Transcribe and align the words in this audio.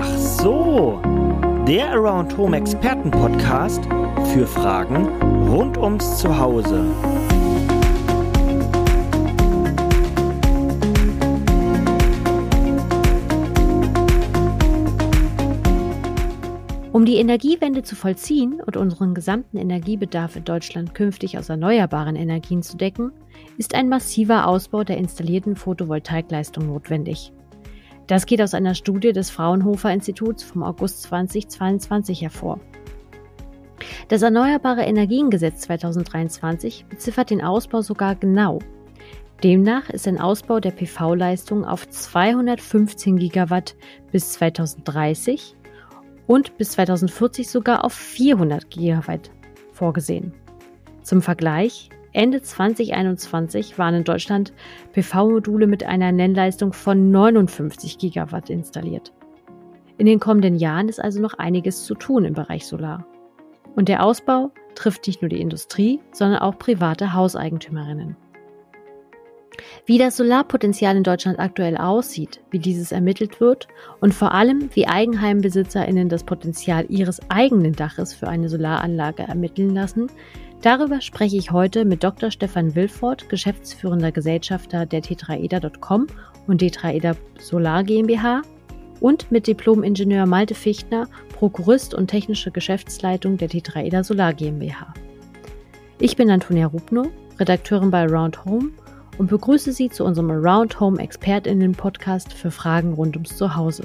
Ach 0.00 0.16
so, 0.16 1.00
der 1.66 1.90
Around 1.90 2.36
Home 2.36 2.56
Experten 2.56 3.10
Podcast 3.10 3.82
für 4.32 4.46
Fragen 4.46 5.08
rund 5.48 5.76
ums 5.76 6.18
Zuhause. 6.18 6.84
Um 16.92 17.04
die 17.04 17.16
Energiewende 17.16 17.82
zu 17.82 17.96
vollziehen 17.96 18.60
und 18.64 18.76
unseren 18.76 19.14
gesamten 19.14 19.56
Energiebedarf 19.56 20.36
in 20.36 20.44
Deutschland 20.44 20.94
künftig 20.94 21.38
aus 21.38 21.48
erneuerbaren 21.48 22.14
Energien 22.14 22.62
zu 22.62 22.76
decken, 22.76 23.10
ist 23.56 23.74
ein 23.74 23.88
massiver 23.88 24.46
Ausbau 24.46 24.84
der 24.84 24.98
installierten 24.98 25.56
Photovoltaikleistung 25.56 26.68
notwendig. 26.68 27.32
Das 28.08 28.24
geht 28.24 28.40
aus 28.40 28.54
einer 28.54 28.74
Studie 28.74 29.12
des 29.12 29.30
Fraunhofer 29.30 29.92
Instituts 29.92 30.42
vom 30.42 30.62
August 30.62 31.02
2022 31.02 32.22
hervor. 32.22 32.58
Das 34.08 34.22
Erneuerbare 34.22 34.82
Energiengesetz 34.82 35.60
2023 35.60 36.86
beziffert 36.88 37.28
den 37.28 37.42
Ausbau 37.42 37.82
sogar 37.82 38.14
genau. 38.14 38.60
Demnach 39.44 39.90
ist 39.90 40.08
ein 40.08 40.18
Ausbau 40.18 40.58
der 40.58 40.70
PV-Leistung 40.70 41.66
auf 41.66 41.86
215 41.86 43.18
Gigawatt 43.18 43.76
bis 44.10 44.32
2030 44.32 45.54
und 46.26 46.56
bis 46.56 46.70
2040 46.72 47.48
sogar 47.48 47.84
auf 47.84 47.92
400 47.92 48.70
Gigawatt 48.70 49.30
vorgesehen. 49.72 50.32
Zum 51.02 51.20
Vergleich, 51.20 51.90
Ende 52.12 52.40
2021 52.40 53.78
waren 53.78 53.94
in 53.94 54.04
Deutschland 54.04 54.52
PV-Module 54.92 55.66
mit 55.66 55.84
einer 55.84 56.12
Nennleistung 56.12 56.72
von 56.72 57.10
59 57.10 57.98
Gigawatt 57.98 58.50
installiert. 58.50 59.12
In 59.98 60.06
den 60.06 60.20
kommenden 60.20 60.56
Jahren 60.56 60.88
ist 60.88 61.00
also 61.00 61.20
noch 61.20 61.34
einiges 61.34 61.84
zu 61.84 61.94
tun 61.94 62.24
im 62.24 62.34
Bereich 62.34 62.66
Solar. 62.66 63.06
Und 63.74 63.88
der 63.88 64.04
Ausbau 64.04 64.50
trifft 64.74 65.06
nicht 65.06 65.22
nur 65.22 65.28
die 65.28 65.40
Industrie, 65.40 66.00
sondern 66.12 66.40
auch 66.40 66.58
private 66.58 67.12
Hauseigentümerinnen. 67.12 68.16
Wie 69.86 69.98
das 69.98 70.16
Solarpotenzial 70.16 70.96
in 70.96 71.02
Deutschland 71.02 71.38
aktuell 71.38 71.76
aussieht, 71.76 72.40
wie 72.50 72.58
dieses 72.58 72.92
ermittelt 72.92 73.40
wird 73.40 73.68
und 74.00 74.14
vor 74.14 74.32
allem, 74.32 74.70
wie 74.74 74.86
Eigenheimbesitzerinnen 74.86 76.08
das 76.08 76.24
Potenzial 76.24 76.86
ihres 76.88 77.20
eigenen 77.30 77.72
Daches 77.72 78.14
für 78.14 78.28
eine 78.28 78.48
Solaranlage 78.48 79.24
ermitteln 79.24 79.74
lassen, 79.74 80.08
darüber 80.62 81.00
spreche 81.00 81.36
ich 81.36 81.50
heute 81.50 81.84
mit 81.84 82.02
Dr. 82.04 82.30
Stefan 82.30 82.74
Wilfort, 82.74 83.28
geschäftsführender 83.28 84.12
Gesellschafter 84.12 84.86
der 84.86 85.02
Tetraeder.com 85.02 86.06
und 86.46 86.58
Tetraeder 86.58 87.16
Solar 87.38 87.84
GmbH 87.84 88.42
und 89.00 89.30
mit 89.30 89.46
Diplom-Ingenieur 89.46 90.26
Malte 90.26 90.54
Fichtner, 90.54 91.06
Prokurist 91.34 91.94
und 91.94 92.08
technische 92.08 92.50
Geschäftsleitung 92.50 93.36
der 93.36 93.48
Tetraeder 93.48 94.02
Solar 94.02 94.34
GmbH. 94.34 94.92
Ich 96.00 96.16
bin 96.16 96.30
Antonia 96.30 96.66
Rubno, 96.66 97.10
Redakteurin 97.38 97.90
bei 97.90 98.06
Round 98.06 98.44
Home 98.44 98.70
und 99.18 99.30
begrüße 99.30 99.72
Sie 99.72 99.90
zu 99.90 100.04
unserem 100.04 100.30
Around 100.30 100.80
Home 100.80 101.00
ExpertInnen 101.00 101.72
Podcast 101.72 102.32
für 102.32 102.50
Fragen 102.50 102.94
rund 102.94 103.16
ums 103.16 103.36
Zuhause. 103.36 103.84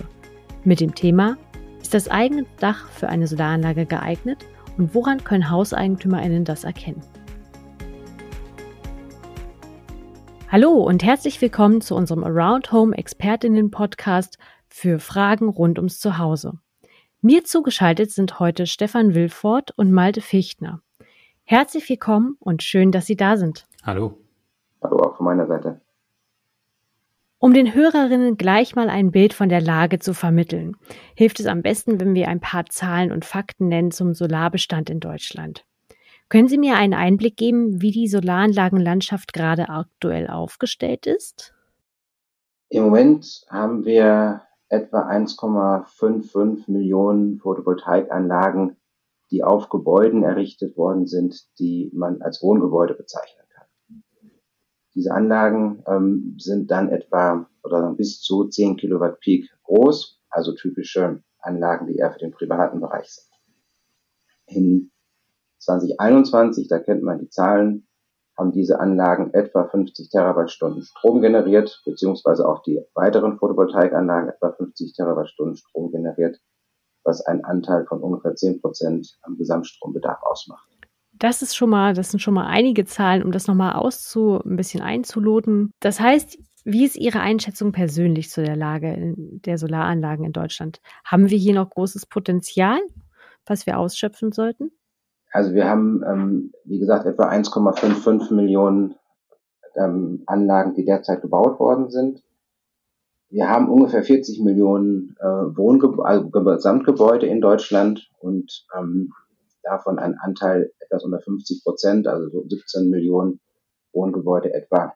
Mit 0.64 0.80
dem 0.80 0.96
Thema 0.96 1.38
Ist 1.82 1.94
das 1.94 2.08
eigene 2.08 2.46
Dach 2.60 2.88
für 2.90 3.10
eine 3.10 3.28
Solaranlage 3.28 3.86
geeignet 3.86 4.46
und 4.78 4.96
woran 4.96 5.24
können 5.24 5.50
HauseigentümerInnen 5.50 6.46
das 6.46 6.64
erkennen? 6.64 7.02
Hallo 10.50 10.72
und 10.72 11.04
herzlich 11.04 11.42
willkommen 11.42 11.82
zu 11.82 11.96
unserem 11.96 12.24
Around 12.24 12.72
Home 12.72 12.96
ExpertInnen 12.96 13.72
Podcast 13.72 14.38
für 14.68 15.00
Fragen 15.00 15.50
rund 15.50 15.80
ums 15.80 16.00
Zuhause. 16.00 16.60
Mir 17.22 17.44
zugeschaltet 17.44 18.12
sind 18.12 18.40
heute 18.40 18.68
Stefan 18.68 19.16
Wilfort 19.16 19.72
und 19.78 19.92
Malte 19.92 20.22
Fichtner. 20.22 20.82
Herzlich 21.46 21.90
willkommen 21.90 22.38
und 22.40 22.64
schön, 22.64 22.92
dass 22.92 23.06
Sie 23.06 23.16
da 23.16 23.38
sind. 23.38 23.66
Hallo. 23.84 24.18
Hallo 24.84 24.98
auch 24.98 25.18
von 25.18 25.26
meiner 25.26 25.48
Seite. 25.48 25.82
Um 27.44 27.54
den 27.54 27.74
Hörerinnen 27.74 28.38
gleich 28.38 28.74
mal 28.74 28.88
ein 28.88 29.12
Bild 29.12 29.34
von 29.34 29.50
der 29.50 29.60
Lage 29.60 30.00
zu 30.00 30.14
vermitteln, 30.14 30.78
hilft 31.14 31.42
es 31.42 31.46
am 31.46 31.62
besten, 31.62 32.00
wenn 32.00 32.14
wir 32.14 32.30
ein 32.30 32.40
paar 32.40 32.68
Zahlen 32.68 33.12
und 33.12 33.26
Fakten 33.26 33.68
nennen 33.68 33.92
zum 33.92 34.14
Solarbestand 34.14 34.90
in 34.90 35.02
Deutschland. 35.02 35.66
Können 36.30 36.48
Sie 36.48 36.58
mir 36.58 36.78
einen 36.78 36.94
Einblick 36.94 37.36
geben, 37.36 37.82
wie 37.82 37.92
die 37.92 38.08
Solaranlagenlandschaft 38.08 39.34
gerade 39.34 39.68
aktuell 39.68 40.28
aufgestellt 40.28 41.06
ist? 41.06 41.54
Im 42.70 42.84
Moment 42.84 43.46
haben 43.50 43.84
wir 43.84 44.44
etwa 44.70 45.10
1,55 45.10 46.72
Millionen 46.72 47.40
Photovoltaikanlagen, 47.40 48.78
die 49.32 49.44
auf 49.44 49.68
Gebäuden 49.68 50.24
errichtet 50.24 50.78
worden 50.78 51.08
sind, 51.08 51.36
die 51.60 51.92
man 51.94 52.22
als 52.22 52.42
Wohngebäude 52.42 52.94
bezeichnet. 52.94 53.43
Diese 54.96 55.12
Anlagen 55.12 55.84
ähm, 55.88 56.36
sind 56.40 56.70
dann 56.70 56.90
etwa 56.90 57.48
oder 57.64 57.94
bis 57.94 58.22
zu 58.22 58.46
10 58.46 58.78
Kilowatt 58.78 59.20
Peak 59.20 59.50
groß, 59.64 60.22
also 60.30 60.54
typische 60.54 61.24
Anlagen, 61.40 61.88
die 61.88 61.96
eher 61.96 62.12
für 62.12 62.20
den 62.20 62.32
privaten 62.32 62.80
Bereich 62.80 63.10
sind. 63.10 63.30
In 64.46 64.92
2021, 65.60 66.68
da 66.68 66.80
kennt 66.80 67.04
man 67.04 67.20
die 67.20 67.30
Zahlen, 67.30 67.88
haben 68.38 68.52
diese 68.52 68.80
Anlagen 68.80 69.34
etwa 69.34 69.68
50 69.68 70.10
Terawattstunden 70.10 70.84
Strom 70.84 71.22
generiert, 71.22 71.82
beziehungsweise 71.86 72.48
auch 72.48 72.62
die 72.64 72.82
weiteren 72.94 73.38
Photovoltaikanlagen 73.38 74.30
etwa 74.30 74.52
50 74.52 74.94
Terawattstunden 74.94 75.56
Strom 75.56 75.92
generiert, 75.92 76.40
was 77.04 77.22
einen 77.26 77.44
Anteil 77.44 77.86
von 77.86 78.02
ungefähr 78.02 78.36
10 78.36 78.62
Prozent 78.62 79.18
am 79.22 79.38
Gesamtstrombedarf 79.38 80.22
ausmacht. 80.24 80.73
Das 81.20 81.42
ist 81.42 81.56
schon 81.56 81.70
mal, 81.70 81.94
das 81.94 82.12
sind 82.12 82.20
schon 82.20 82.34
mal 82.34 82.48
einige 82.48 82.86
Zahlen, 82.86 83.24
um 83.24 83.32
das 83.32 83.48
nochmal 83.48 83.74
auszu, 83.74 84.42
ein 84.44 84.56
bisschen 84.56 84.82
einzuloten. 84.82 85.72
Das 85.80 86.00
heißt, 86.00 86.38
wie 86.66 86.86
ist 86.86 86.96
Ihre 86.96 87.20
Einschätzung 87.20 87.72
persönlich 87.72 88.30
zu 88.30 88.42
der 88.42 88.56
Lage 88.56 89.14
der 89.18 89.58
Solaranlagen 89.58 90.26
in 90.26 90.32
Deutschland? 90.32 90.82
Haben 91.04 91.30
wir 91.30 91.38
hier 91.38 91.54
noch 91.54 91.70
großes 91.70 92.06
Potenzial, 92.06 92.80
was 93.46 93.66
wir 93.66 93.78
ausschöpfen 93.78 94.32
sollten? 94.32 94.72
Also 95.32 95.54
wir 95.54 95.68
haben, 95.68 96.04
ähm, 96.08 96.54
wie 96.64 96.80
gesagt, 96.80 97.06
etwa 97.06 97.30
1,55 97.30 98.34
Millionen 98.34 98.96
ähm, 99.76 100.24
Anlagen, 100.26 100.74
die 100.76 100.86
derzeit 100.86 101.22
gebaut 101.22 101.60
worden 101.60 101.90
sind. 101.90 102.24
Wir 103.30 103.50
haben 103.50 103.68
ungefähr 103.68 104.04
40 104.04 104.42
Millionen 104.42 105.16
äh, 105.20 105.26
Wohngebäude, 105.26 106.06
also 106.06 106.30
Gesamtgebäude 106.30 107.26
in 107.26 107.42
Deutschland 107.42 108.10
und 108.20 108.66
ähm, 108.78 109.12
davon 109.64 110.00
ein 110.00 110.18
Anteil 110.20 110.72
etwas 110.80 111.04
unter 111.04 111.20
50 111.20 111.64
Prozent, 111.64 112.08
also 112.08 112.30
so 112.30 112.48
17 112.48 112.90
Millionen 112.90 113.40
Wohngebäude 113.94 114.54
etwa. 114.54 114.94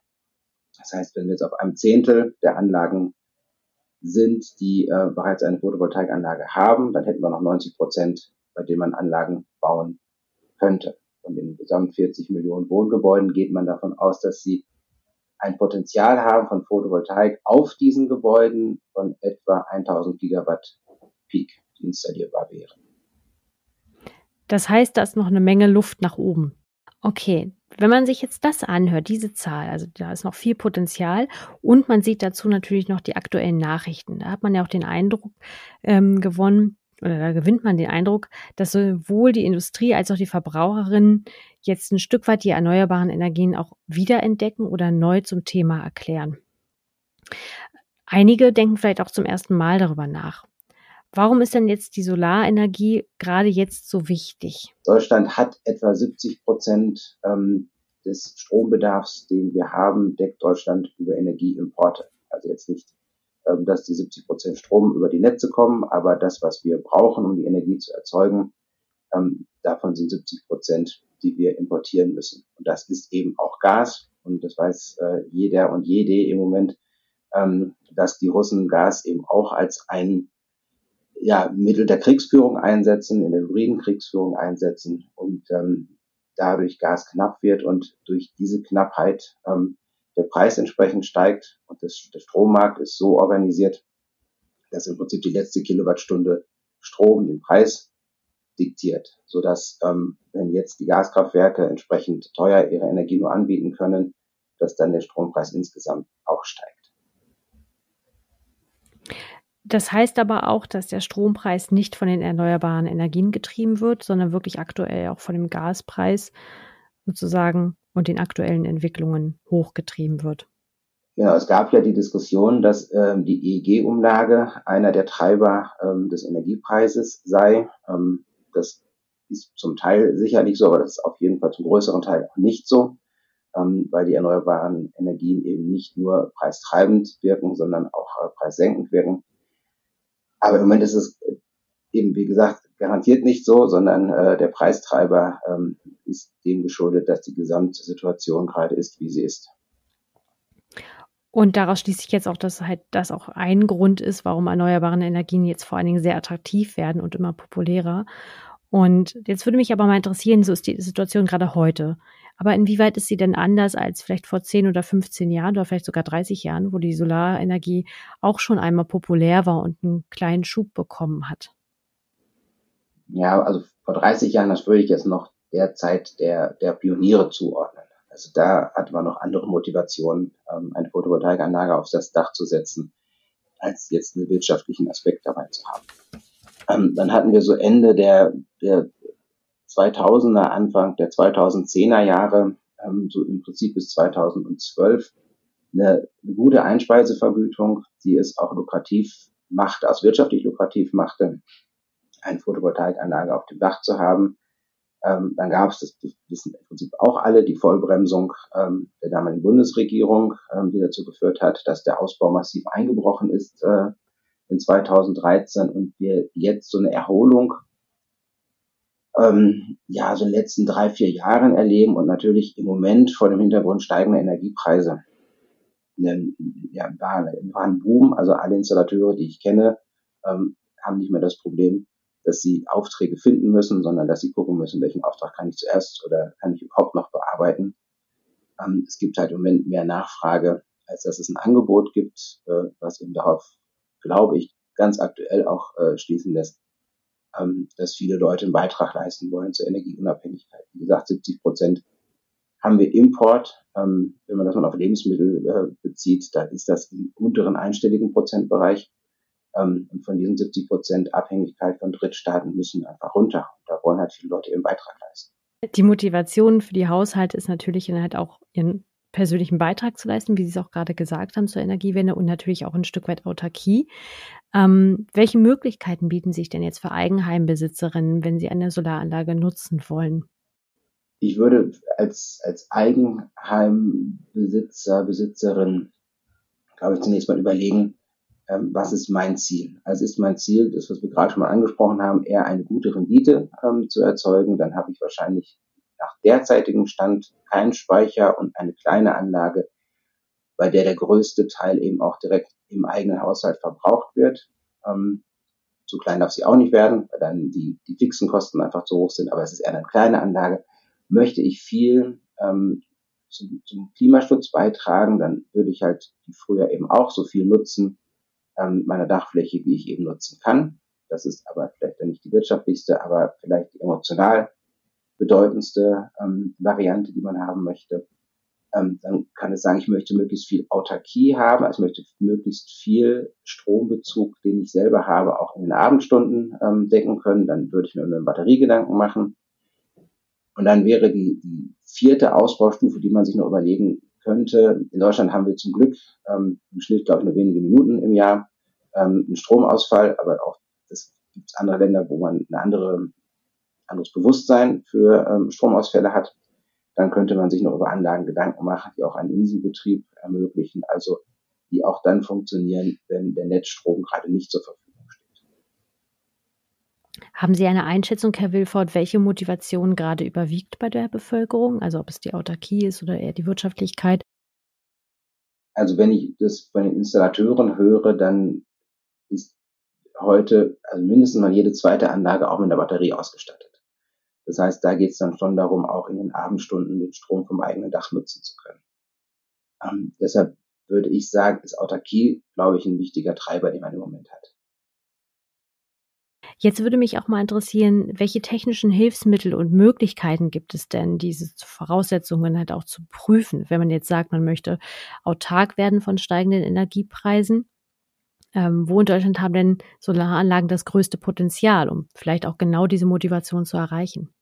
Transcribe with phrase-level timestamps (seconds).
[0.77, 3.13] Das heißt, wenn wir jetzt auf einem Zehntel der Anlagen
[4.01, 8.79] sind, die äh, bereits eine Photovoltaikanlage haben, dann hätten wir noch 90 Prozent, bei denen
[8.79, 9.99] man Anlagen bauen
[10.59, 10.97] könnte.
[11.23, 14.65] Von den gesamt 40 Millionen Wohngebäuden geht man davon aus, dass sie
[15.39, 20.79] ein Potenzial haben von Photovoltaik auf diesen Gebäuden von etwa 1000 Gigawatt
[21.27, 22.86] Peak, die installierbar wären.
[24.47, 26.53] Das heißt, da ist noch eine Menge Luft nach oben.
[27.01, 31.27] Okay, wenn man sich jetzt das anhört, diese Zahl, also da ist noch viel Potenzial
[31.61, 34.19] und man sieht dazu natürlich noch die aktuellen Nachrichten.
[34.19, 35.31] Da hat man ja auch den Eindruck
[35.83, 40.25] ähm, gewonnen, oder da gewinnt man den Eindruck, dass sowohl die Industrie als auch die
[40.25, 41.25] Verbraucherinnen
[41.61, 46.37] jetzt ein Stück weit die erneuerbaren Energien auch wiederentdecken oder neu zum Thema erklären.
[48.05, 50.45] Einige denken vielleicht auch zum ersten Mal darüber nach.
[51.13, 54.75] Warum ist denn jetzt die Solarenergie gerade jetzt so wichtig?
[54.85, 57.69] Deutschland hat etwa 70 Prozent ähm,
[58.05, 62.09] des Strombedarfs, den wir haben, deckt Deutschland über Energieimporte.
[62.29, 62.93] Also jetzt nicht,
[63.47, 67.25] ähm, dass die 70 Prozent Strom über die Netze kommen, aber das, was wir brauchen,
[67.25, 68.53] um die Energie zu erzeugen,
[69.15, 72.45] ähm, davon sind 70 Prozent, die wir importieren müssen.
[72.55, 74.09] Und das ist eben auch Gas.
[74.23, 76.77] Und das weiß äh, jeder und jede im Moment,
[77.33, 80.29] ähm, dass die Russen Gas eben auch als ein
[81.21, 85.97] ja, Mittel der Kriegsführung einsetzen, in der hybriden Kriegsführung einsetzen und ähm,
[86.35, 89.77] dadurch Gas knapp wird und durch diese Knappheit ähm,
[90.15, 93.83] der Preis entsprechend steigt und das, der Strommarkt ist so organisiert,
[94.71, 96.45] dass im Prinzip die letzte Kilowattstunde
[96.79, 97.91] Strom den Preis
[98.59, 104.13] diktiert, so dass ähm, wenn jetzt die Gaskraftwerke entsprechend teuer ihre Energie nur anbieten können,
[104.59, 106.76] dass dann der Strompreis insgesamt auch steigt.
[109.69, 114.31] Das heißt aber auch, dass der Strompreis nicht von den erneuerbaren Energien getrieben wird, sondern
[114.31, 116.31] wirklich aktuell auch von dem Gaspreis
[117.05, 120.47] sozusagen und den aktuellen Entwicklungen hochgetrieben wird.
[121.17, 126.23] Genau, es gab ja die Diskussion, dass ähm, die EEG-Umlage einer der Treiber ähm, des
[126.23, 127.67] Energiepreises sei.
[127.89, 128.23] Ähm,
[128.53, 128.85] das
[129.27, 132.37] ist zum Teil sicherlich so, aber das ist auf jeden Fall zum größeren Teil auch
[132.37, 132.97] nicht so,
[133.55, 139.23] ähm, weil die erneuerbaren Energien eben nicht nur preistreibend wirken, sondern auch äh, preissenkend wirken.
[140.39, 141.19] Aber im Moment ist es
[141.91, 147.21] eben, wie gesagt, garantiert nicht so, sondern äh, der Preistreiber ähm, ist dem geschuldet, dass
[147.21, 149.49] die gesamte Situation gerade ist, wie sie ist.
[151.31, 154.99] Und daraus schließe ich jetzt auch, dass halt das auch ein Grund ist, warum erneuerbare
[155.03, 158.05] Energien jetzt vor allen Dingen sehr attraktiv werden und immer populärer.
[158.69, 161.97] Und jetzt würde mich aber mal interessieren, so ist die Situation gerade heute.
[162.37, 165.85] Aber inwieweit ist sie denn anders als vielleicht vor 10 oder 15 Jahren oder vielleicht
[165.85, 167.87] sogar 30 Jahren, wo die Solarenergie
[168.21, 171.49] auch schon einmal populär war und einen kleinen Schub bekommen hat?
[173.07, 177.29] Ja, also vor 30 Jahren, das würde ich jetzt noch der Zeit der, der Pioniere
[177.29, 177.83] zuordnen.
[178.09, 182.91] Also da hat man noch andere Motivationen, ähm, eine Photovoltaikanlage auf das Dach zu setzen,
[183.59, 185.85] als jetzt einen wirtschaftlichen Aspekt dabei zu haben.
[186.69, 188.89] Ähm, dann hatten wir so Ende der, der
[189.69, 192.55] 2000er, Anfang der 2010er Jahre,
[192.85, 195.13] ähm, so im Prinzip bis 2012,
[195.73, 201.41] eine, eine gute Einspeisevergütung, die es auch lukrativ machte, aus wirtschaftlich lukrativ machte,
[202.21, 204.37] eine Photovoltaikanlage auf dem Dach zu haben.
[205.03, 205.95] Ähm, dann gab es, das
[206.27, 211.39] wissen im Prinzip auch alle, die Vollbremsung ähm, der damaligen Bundesregierung, ähm, die dazu geführt
[211.41, 213.91] hat, dass der Ausbau massiv eingebrochen ist äh,
[214.49, 217.53] in 2013 und wir jetzt so eine Erholung
[219.19, 223.29] ähm, ja, so in den letzten drei, vier Jahren erleben und natürlich im Moment vor
[223.29, 225.03] dem Hintergrund steigender Energiepreise.
[225.95, 226.33] Ne,
[226.71, 229.77] ja, war, war ein Boom, also alle Installateure, die ich kenne,
[230.25, 231.87] ähm, haben nicht mehr das Problem,
[232.23, 236.03] dass sie Aufträge finden müssen, sondern dass sie gucken müssen, welchen Auftrag kann ich zuerst
[236.05, 237.75] oder kann ich überhaupt noch bearbeiten.
[238.63, 242.69] Ähm, es gibt halt im Moment mehr Nachfrage, als dass es ein Angebot gibt, äh,
[242.79, 243.56] was eben darauf,
[244.01, 246.61] glaube ich, ganz aktuell auch äh, schließen lässt,
[247.39, 250.65] ähm, dass viele Leute einen Beitrag leisten wollen zur Energieunabhängigkeit.
[250.73, 251.83] Wie gesagt, 70 Prozent
[252.61, 253.63] haben wir Import.
[253.75, 258.13] Ähm, wenn man das mal auf Lebensmittel äh, bezieht, da ist das im unteren einstelligen
[258.13, 258.91] Prozentbereich.
[259.55, 263.47] Ähm, und von diesen 70 Prozent Abhängigkeit von Drittstaaten müssen einfach runter.
[263.59, 265.33] Und da wollen halt viele Leute ihren Beitrag leisten.
[265.75, 268.85] Die Motivation für die Haushalte ist natürlich dann halt auch ihren
[269.17, 272.67] persönlichen Beitrag zu leisten, wie Sie es auch gerade gesagt haben, zur Energiewende und natürlich
[272.67, 273.87] auch ein Stück weit Autarkie.
[274.53, 280.25] Ähm, welche Möglichkeiten bieten sich denn jetzt für Eigenheimbesitzerinnen, wenn sie eine Solaranlage nutzen wollen?
[281.19, 285.91] Ich würde als, als Eigenheimbesitzer, Besitzerin,
[286.77, 287.97] glaube ich, zunächst mal überlegen,
[288.47, 289.81] ähm, was ist mein Ziel?
[289.83, 292.93] Also ist mein Ziel, das, was wir gerade schon mal angesprochen haben, eher eine gute
[292.93, 295.57] Rendite ähm, zu erzeugen, dann habe ich wahrscheinlich
[295.99, 299.67] nach derzeitigem Stand keinen Speicher und eine kleine Anlage,
[300.57, 304.49] bei der der größte Teil eben auch direkt im eigenen Haushalt verbraucht wird.
[304.85, 305.23] Ähm,
[305.85, 308.97] zu klein darf sie auch nicht werden, weil dann die, die fixen Kosten einfach zu
[308.97, 310.65] hoch sind, aber es ist eher eine kleine Anlage.
[311.07, 312.83] Möchte ich viel ähm,
[313.29, 317.99] zum, zum Klimaschutz beitragen, dann würde ich halt wie früher eben auch so viel nutzen,
[318.57, 320.79] ähm, meiner Dachfläche, wie ich eben nutzen kann.
[321.09, 324.49] Das ist aber vielleicht nicht die wirtschaftlichste, aber vielleicht emotional
[325.17, 328.07] bedeutendste ähm, Variante, die man haben möchte.
[328.75, 332.69] Ähm, dann kann es sagen, ich möchte möglichst viel Autarkie haben, also ich möchte möglichst
[332.69, 337.47] viel Strombezug, den ich selber habe, auch in den Abendstunden ähm, decken können.
[337.47, 339.35] Dann würde ich mir eine Batteriegedanken machen.
[340.55, 344.85] Und dann wäre die, die vierte Ausbaustufe, die man sich noch überlegen könnte.
[344.91, 345.95] In Deutschland haben wir zum Glück
[346.27, 348.49] ähm, im Schnitt, glaube ich, nur wenige Minuten im Jahr
[348.95, 350.57] ähm, einen Stromausfall, aber auch
[350.89, 353.07] das gibt es andere Länder, wo man eine andere
[353.87, 356.35] anderes Bewusstsein für ähm, Stromausfälle hat,
[356.95, 361.19] dann könnte man sich noch über Anlagen Gedanken machen, die auch einen Inselbetrieb ermöglichen, also
[361.71, 365.27] die auch dann funktionieren, wenn der Netzstrom gerade nicht zur Verfügung steht.
[367.33, 371.81] Haben Sie eine Einschätzung, Herr Wilford, welche Motivation gerade überwiegt bei der Bevölkerung?
[371.81, 374.23] Also ob es die Autarkie ist oder eher die Wirtschaftlichkeit?
[375.75, 378.65] Also wenn ich das von den Installateuren höre, dann
[379.29, 379.55] ist
[380.19, 383.66] heute also mindestens mal jede zweite Anlage auch mit einer Batterie ausgestattet.
[384.47, 387.61] Das heißt, da geht es dann schon darum, auch in den Abendstunden den Strom vom
[387.61, 388.79] eigenen Dach nutzen zu können.
[389.83, 393.99] Ähm, deshalb würde ich sagen, ist Autarkie, glaube ich, ein wichtiger Treiber, den man im
[393.99, 394.55] Moment hat.
[396.59, 401.51] Jetzt würde mich auch mal interessieren, welche technischen Hilfsmittel und Möglichkeiten gibt es denn, diese
[401.57, 404.79] Voraussetzungen halt auch zu prüfen, wenn man jetzt sagt, man möchte
[405.23, 407.69] autark werden von steigenden Energiepreisen?
[408.55, 413.05] Ähm, wo in Deutschland haben denn Solaranlagen das größte Potenzial, um vielleicht auch genau diese
[413.05, 414.33] Motivation zu erreichen?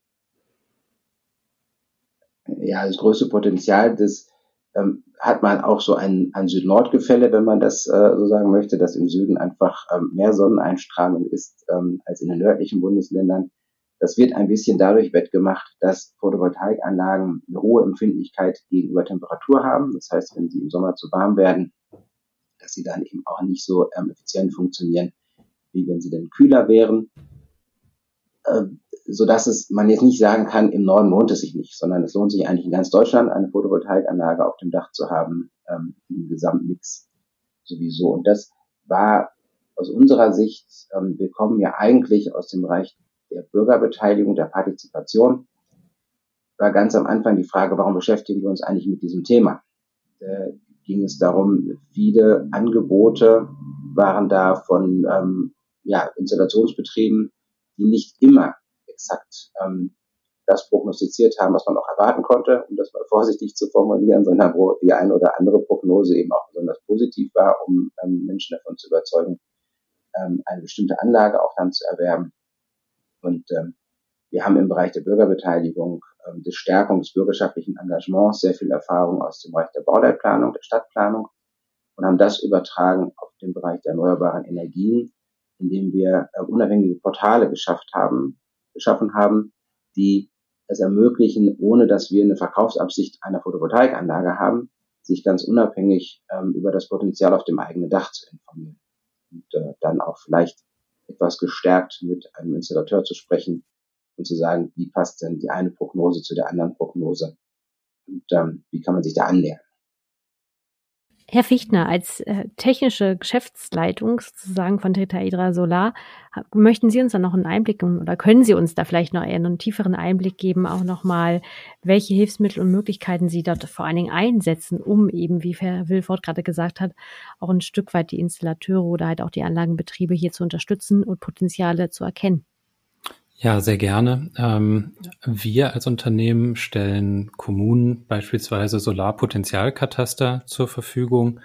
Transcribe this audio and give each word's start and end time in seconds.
Ja, 2.48 2.86
das 2.86 2.98
größte 2.98 3.28
Potenzial, 3.28 3.96
das 3.96 4.30
ähm, 4.76 5.04
hat 5.20 5.42
man 5.42 5.62
auch 5.62 5.82
so 5.82 5.96
ein, 5.96 6.32
ein 6.34 6.48
Süd-Nord-Gefälle, 6.48 7.32
wenn 7.32 7.46
man 7.46 7.60
das 7.60 7.88
äh, 7.88 8.16
so 8.18 8.28
sagen 8.28 8.52
möchte, 8.52 8.78
dass 8.78 8.96
im 8.96 9.10
Süden 9.10 9.38
einfach 9.38 9.86
ähm, 9.96 10.12
mehr 10.14 10.34
Sonneneinstrahlung 10.34 11.28
ist 11.28 11.66
ähm, 11.70 12.02
als 12.06 12.22
in 12.22 12.30
den 12.30 12.40
nördlichen 12.40 12.82
Bundesländern. 12.82 13.52
Das 14.00 14.18
wird 14.18 14.34
ein 14.34 14.50
bisschen 14.50 14.78
dadurch 14.78 15.14
wettgemacht, 15.14 15.76
dass 15.80 16.14
Photovoltaikanlagen 16.20 17.44
eine 17.48 17.62
hohe 17.62 17.84
Empfindlichkeit 17.84 18.60
gegenüber 18.70 19.06
Temperatur 19.06 19.64
haben. 19.64 19.94
Das 19.94 20.10
heißt, 20.12 20.36
wenn 20.36 20.50
sie 20.50 20.60
im 20.60 20.70
Sommer 20.70 20.96
zu 20.96 21.08
warm 21.12 21.38
werden, 21.38 21.74
dass 22.60 22.74
sie 22.74 22.84
dann 22.84 23.04
eben 23.04 23.22
auch 23.26 23.42
nicht 23.42 23.64
so 23.64 23.90
ähm, 23.98 24.10
effizient 24.10 24.54
funktionieren, 24.54 25.14
wie 25.72 25.88
wenn 25.88 26.02
sie 26.02 26.10
denn 26.10 26.30
kühler 26.30 26.68
wären. 26.68 27.10
Ähm, 28.48 28.82
so 29.08 29.26
dass 29.26 29.48
es 29.48 29.70
man 29.70 29.90
jetzt 29.90 30.02
nicht 30.02 30.20
sagen 30.20 30.46
kann, 30.46 30.72
im 30.72 30.84
Norden 30.84 31.10
lohnt 31.10 31.32
es 31.32 31.42
sich 31.42 31.56
nicht, 31.56 31.78
sondern 31.78 32.04
es 32.04 32.14
lohnt 32.14 32.32
sich 32.32 32.48
eigentlich 32.48 32.66
in 32.66 32.72
ganz 32.72 32.90
Deutschland 32.90 33.32
eine 33.32 33.50
Photovoltaikanlage 33.50 34.46
auf 34.46 34.58
dem 34.58 34.72
Dach 34.72 34.92
zu 34.92 35.10
haben, 35.10 35.52
ähm, 35.70 35.96
im 36.10 36.28
Gesamtmix 36.28 37.08
sowieso. 37.64 38.10
Und 38.10 38.28
das 38.28 38.52
war 38.86 39.32
aus 39.76 39.90
unserer 39.90 40.34
Sicht, 40.34 40.68
ähm, 40.96 41.16
wir 41.18 41.30
kommen 41.30 41.60
ja 41.60 41.76
eigentlich 41.78 42.34
aus 42.34 42.48
dem 42.48 42.62
Bereich 42.62 42.98
der 43.32 43.44
Bürgerbeteiligung, 43.52 44.36
der 44.36 44.46
Partizipation, 44.46 45.48
war 46.58 46.72
ganz 46.72 46.96
am 46.96 47.06
Anfang 47.06 47.36
die 47.36 47.44
Frage, 47.44 47.78
warum 47.78 47.96
beschäftigen 47.96 48.42
wir 48.42 48.50
uns 48.50 48.64
eigentlich 48.64 48.88
mit 48.88 49.02
diesem 49.02 49.24
Thema? 49.24 49.62
Da 50.20 50.28
ging 50.86 51.04
es 51.04 51.18
darum, 51.18 51.78
viele 51.92 52.48
Angebote 52.52 53.50
waren 53.94 54.30
da 54.30 54.56
von 54.56 55.06
ähm, 55.12 55.54
ja, 55.84 56.10
Installationsbetrieben, 56.16 57.32
die 57.78 57.86
nicht 57.86 58.22
immer 58.22 58.56
exakt 58.96 59.52
ähm, 59.62 59.96
das 60.48 60.70
prognostiziert 60.70 61.36
haben, 61.40 61.54
was 61.54 61.66
man 61.66 61.78
auch 61.78 61.88
erwarten 61.98 62.22
konnte, 62.22 62.66
um 62.70 62.76
das 62.76 62.92
mal 62.94 63.04
vorsichtig 63.10 63.56
zu 63.56 63.68
formulieren, 63.72 64.24
sondern 64.24 64.54
wo 64.54 64.78
die 64.82 64.94
eine 64.94 65.14
oder 65.14 65.38
andere 65.38 65.60
Prognose 65.62 66.16
eben 66.16 66.32
auch 66.32 66.48
besonders 66.50 66.80
positiv 66.86 67.32
war, 67.36 67.56
um 67.68 67.92
ähm, 68.04 68.26
Menschen 68.26 68.58
davon 68.58 68.78
zu 68.78 68.88
überzeugen, 68.88 69.40
ähm, 70.18 70.42
eine 70.46 70.62
bestimmte 70.62 71.00
Anlage 71.00 71.42
auch 71.42 71.54
dann 71.58 71.72
zu 71.72 71.86
erwerben. 71.90 72.32
Und 73.22 73.46
ähm, 73.52 73.76
wir 74.32 74.46
haben 74.46 74.58
im 74.58 74.70
Bereich 74.70 74.92
der 74.92 75.02
Bürgerbeteiligung, 75.02 76.02
ähm, 76.28 76.44
der 76.44 76.52
Stärkung 76.52 77.00
des 77.02 77.14
bürgerschaftlichen 77.14 77.76
Engagements 77.78 78.42
sehr 78.42 78.54
viel 78.54 78.72
Erfahrung 78.72 79.22
aus 79.22 79.42
dem 79.42 79.52
Bereich 79.52 79.72
der 79.76 79.82
Bauleitplanung, 79.82 80.54
der 80.54 80.62
Stadtplanung 80.62 81.28
und 81.98 82.06
haben 82.06 82.18
das 82.18 82.44
übertragen 82.44 83.12
auf 83.18 83.32
den 83.42 83.54
Bereich 83.54 83.82
der 83.82 83.92
erneuerbaren 83.92 84.46
Energien, 84.46 85.14
indem 85.60 85.92
wir 85.92 86.30
äh, 86.34 86.42
unabhängige 86.42 87.00
Portale 87.00 87.50
geschafft 87.50 87.90
haben, 87.94 88.40
geschaffen 88.76 89.16
haben, 89.16 89.54
die 89.96 90.30
es 90.68 90.80
ermöglichen, 90.80 91.56
ohne 91.60 91.88
dass 91.88 92.12
wir 92.12 92.24
eine 92.24 92.36
Verkaufsabsicht 92.36 93.18
einer 93.22 93.42
Photovoltaikanlage 93.42 94.38
haben, 94.38 94.70
sich 95.02 95.24
ganz 95.24 95.44
unabhängig 95.44 96.24
ähm, 96.32 96.54
über 96.54 96.72
das 96.72 96.88
Potenzial 96.90 97.34
auf 97.34 97.44
dem 97.44 97.60
eigenen 97.60 97.90
Dach 97.90 98.12
zu 98.12 98.30
informieren. 98.32 98.80
Und 99.32 99.46
äh, 99.54 99.74
dann 99.82 100.02
auch 100.02 100.18
vielleicht 100.20 100.60
etwas 101.08 101.38
gestärkt 101.38 102.00
mit 102.02 102.28
einem 102.34 102.56
Installateur 102.56 103.04
zu 103.04 103.14
sprechen 103.14 103.64
und 104.18 104.26
zu 104.26 104.36
sagen, 104.36 104.72
wie 104.76 104.90
passt 104.90 105.22
denn 105.22 105.40
die 105.40 105.50
eine 105.50 105.72
Prognose 105.72 106.22
zu 106.22 106.36
der 106.36 106.50
anderen 106.50 106.76
Prognose 106.76 107.38
und 108.08 108.24
ähm, 108.32 108.66
wie 108.72 108.82
kann 108.82 108.94
man 108.94 109.04
sich 109.04 109.14
da 109.14 109.26
annähern. 109.26 109.60
Herr 111.28 111.44
Fichtner, 111.44 111.90
als 111.90 112.20
äh, 112.20 112.46
technische 112.56 113.18
Geschäftsleitung 113.18 114.20
sozusagen 114.20 114.80
von 114.80 114.94
Tetraedra 114.94 115.54
Solar, 115.54 115.96
möchten 116.54 116.92
Sie 116.92 117.02
uns 117.02 117.14
da 117.14 117.20
noch 117.20 117.34
einen 117.34 117.48
Einblick 117.48 117.82
oder 117.82 118.16
können 118.16 118.44
Sie 118.44 118.54
uns 118.54 118.76
da 118.76 118.86
vielleicht 118.86 119.14
noch 119.14 119.22
einen 119.22 119.58
tieferen 119.58 119.96
Einblick 119.96 120.38
geben, 120.38 120.68
auch 120.68 120.84
nochmal, 120.84 121.42
welche 121.82 122.14
Hilfsmittel 122.14 122.62
und 122.62 122.70
Möglichkeiten 122.72 123.28
Sie 123.28 123.42
dort 123.42 123.64
vor 123.64 123.86
allen 123.86 123.96
Dingen 123.96 124.12
einsetzen, 124.12 124.80
um 124.80 125.10
eben, 125.10 125.42
wie 125.42 125.56
Herr 125.56 125.90
Wilford 125.90 126.22
gerade 126.22 126.44
gesagt 126.44 126.80
hat, 126.80 126.94
auch 127.40 127.50
ein 127.50 127.62
Stück 127.62 127.96
weit 127.96 128.12
die 128.12 128.20
Installateure 128.20 128.84
oder 128.84 129.08
halt 129.08 129.22
auch 129.22 129.32
die 129.32 129.44
Anlagenbetriebe 129.44 130.14
hier 130.14 130.32
zu 130.32 130.44
unterstützen 130.44 131.04
und 131.04 131.20
Potenziale 131.20 131.90
zu 131.90 132.04
erkennen? 132.04 132.46
Ja, 133.38 133.60
sehr 133.60 133.78
gerne. 133.78 134.32
Ähm, 134.38 134.94
wir 135.26 135.74
als 135.74 135.88
Unternehmen 135.88 136.56
stellen 136.56 137.34
Kommunen 137.34 138.06
beispielsweise 138.08 138.80
Solarpotenzialkataster 138.80 140.44
zur 140.46 140.70
Verfügung. 140.70 141.42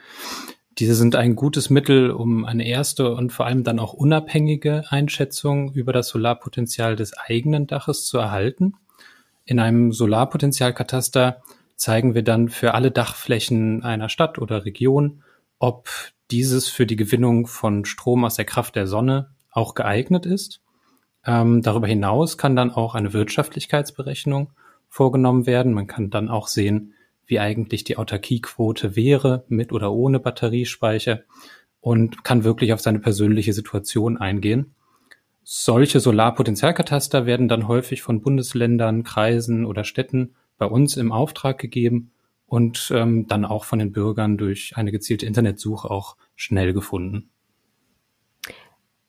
Diese 0.78 0.94
sind 0.94 1.16
ein 1.16 1.35
gutes 1.35 1.68
Mittel, 1.68 2.12
um 2.12 2.44
eine 2.44 2.64
erste 2.64 3.12
und 3.12 3.32
vor 3.32 3.47
allem 3.47 3.64
dann 3.64 3.80
auch 3.80 3.92
unabhängige 3.92 4.85
Einschätzung 4.88 5.73
über 5.73 5.92
das 5.92 6.09
Solarpotenzial 6.09 6.94
des 6.94 7.12
eigenen 7.18 7.66
Daches 7.66 8.06
zu 8.06 8.18
erhalten. 8.18 8.75
In 9.44 9.59
einem 9.59 9.92
Solarpotenzialkataster 9.92 11.42
zeigen 11.75 12.14
wir 12.14 12.23
dann 12.23 12.50
für 12.50 12.75
alle 12.75 12.92
Dachflächen 12.92 13.82
einer 13.82 14.09
Stadt 14.09 14.38
oder 14.38 14.64
Region, 14.64 15.25
ob 15.59 15.88
dieses 16.30 16.68
für 16.68 16.87
die 16.87 16.97
Gewinnung 16.97 17.49
von 17.49 17.85
Strom 17.85 18.25
aus 18.25 18.37
der 18.37 18.44
Kraft 18.44 18.76
der 18.76 18.87
Sonne 18.87 19.30
auch 19.50 19.75
geeignet 19.75 20.25
ist 20.25 20.61
ähm, 21.25 21.62
darüber 21.62 21.87
hinaus 21.87 22.39
kann 22.39 22.57
dann 22.57 22.71
auch 22.71 22.95
eine 22.95 23.12
Wirtschaftlichkeitsberechnung 23.12 24.50
vorgenommen 24.89 25.47
werden. 25.47 25.73
Man 25.73 25.87
kann 25.87 26.11
dann 26.11 26.29
auch 26.29 26.49
sehen, 26.49 26.95
wie 27.27 27.39
eigentlich 27.39 27.85
die 27.85 27.97
Autarkiequote 27.97 28.97
wäre, 28.97 29.45
mit 29.49 29.73
oder 29.73 29.93
ohne 29.93 30.19
Batteriespeicher 30.19 31.21
und 31.81 32.25
kann 32.25 32.45
wirklich 32.45 32.73
auf 32.73 32.81
seine 32.81 32.99
persönliche 32.99 33.53
Situation 33.53 34.19
eingehen. 34.19 34.75
Solche 35.43 36.00
Solarpotenzialkataster 36.00 37.27
werden 37.27 37.49
dann 37.49 37.67
häufig 37.67 38.03
von 38.03 38.21
Bundesländern, 38.21 39.05
Kreisen 39.05 39.65
oder 39.65 39.85
Städten 39.85 40.35
bei 40.59 40.67
uns 40.67 40.97
im 40.97 41.12
Auftrag 41.12 41.59
gegeben 41.59 42.12
und 42.47 42.93
ähm, 42.95 43.27
dann 43.27 43.45
auch 43.45 43.65
von 43.65 43.79
den 43.79 43.93
Bürgern 43.93 44.37
durch 44.37 44.77
eine 44.77 44.93
gezielte 44.93 45.27
Internetsuche 45.27 45.91
auch 45.91 46.17
schnell 46.35 46.73
gefunden. 46.73 47.31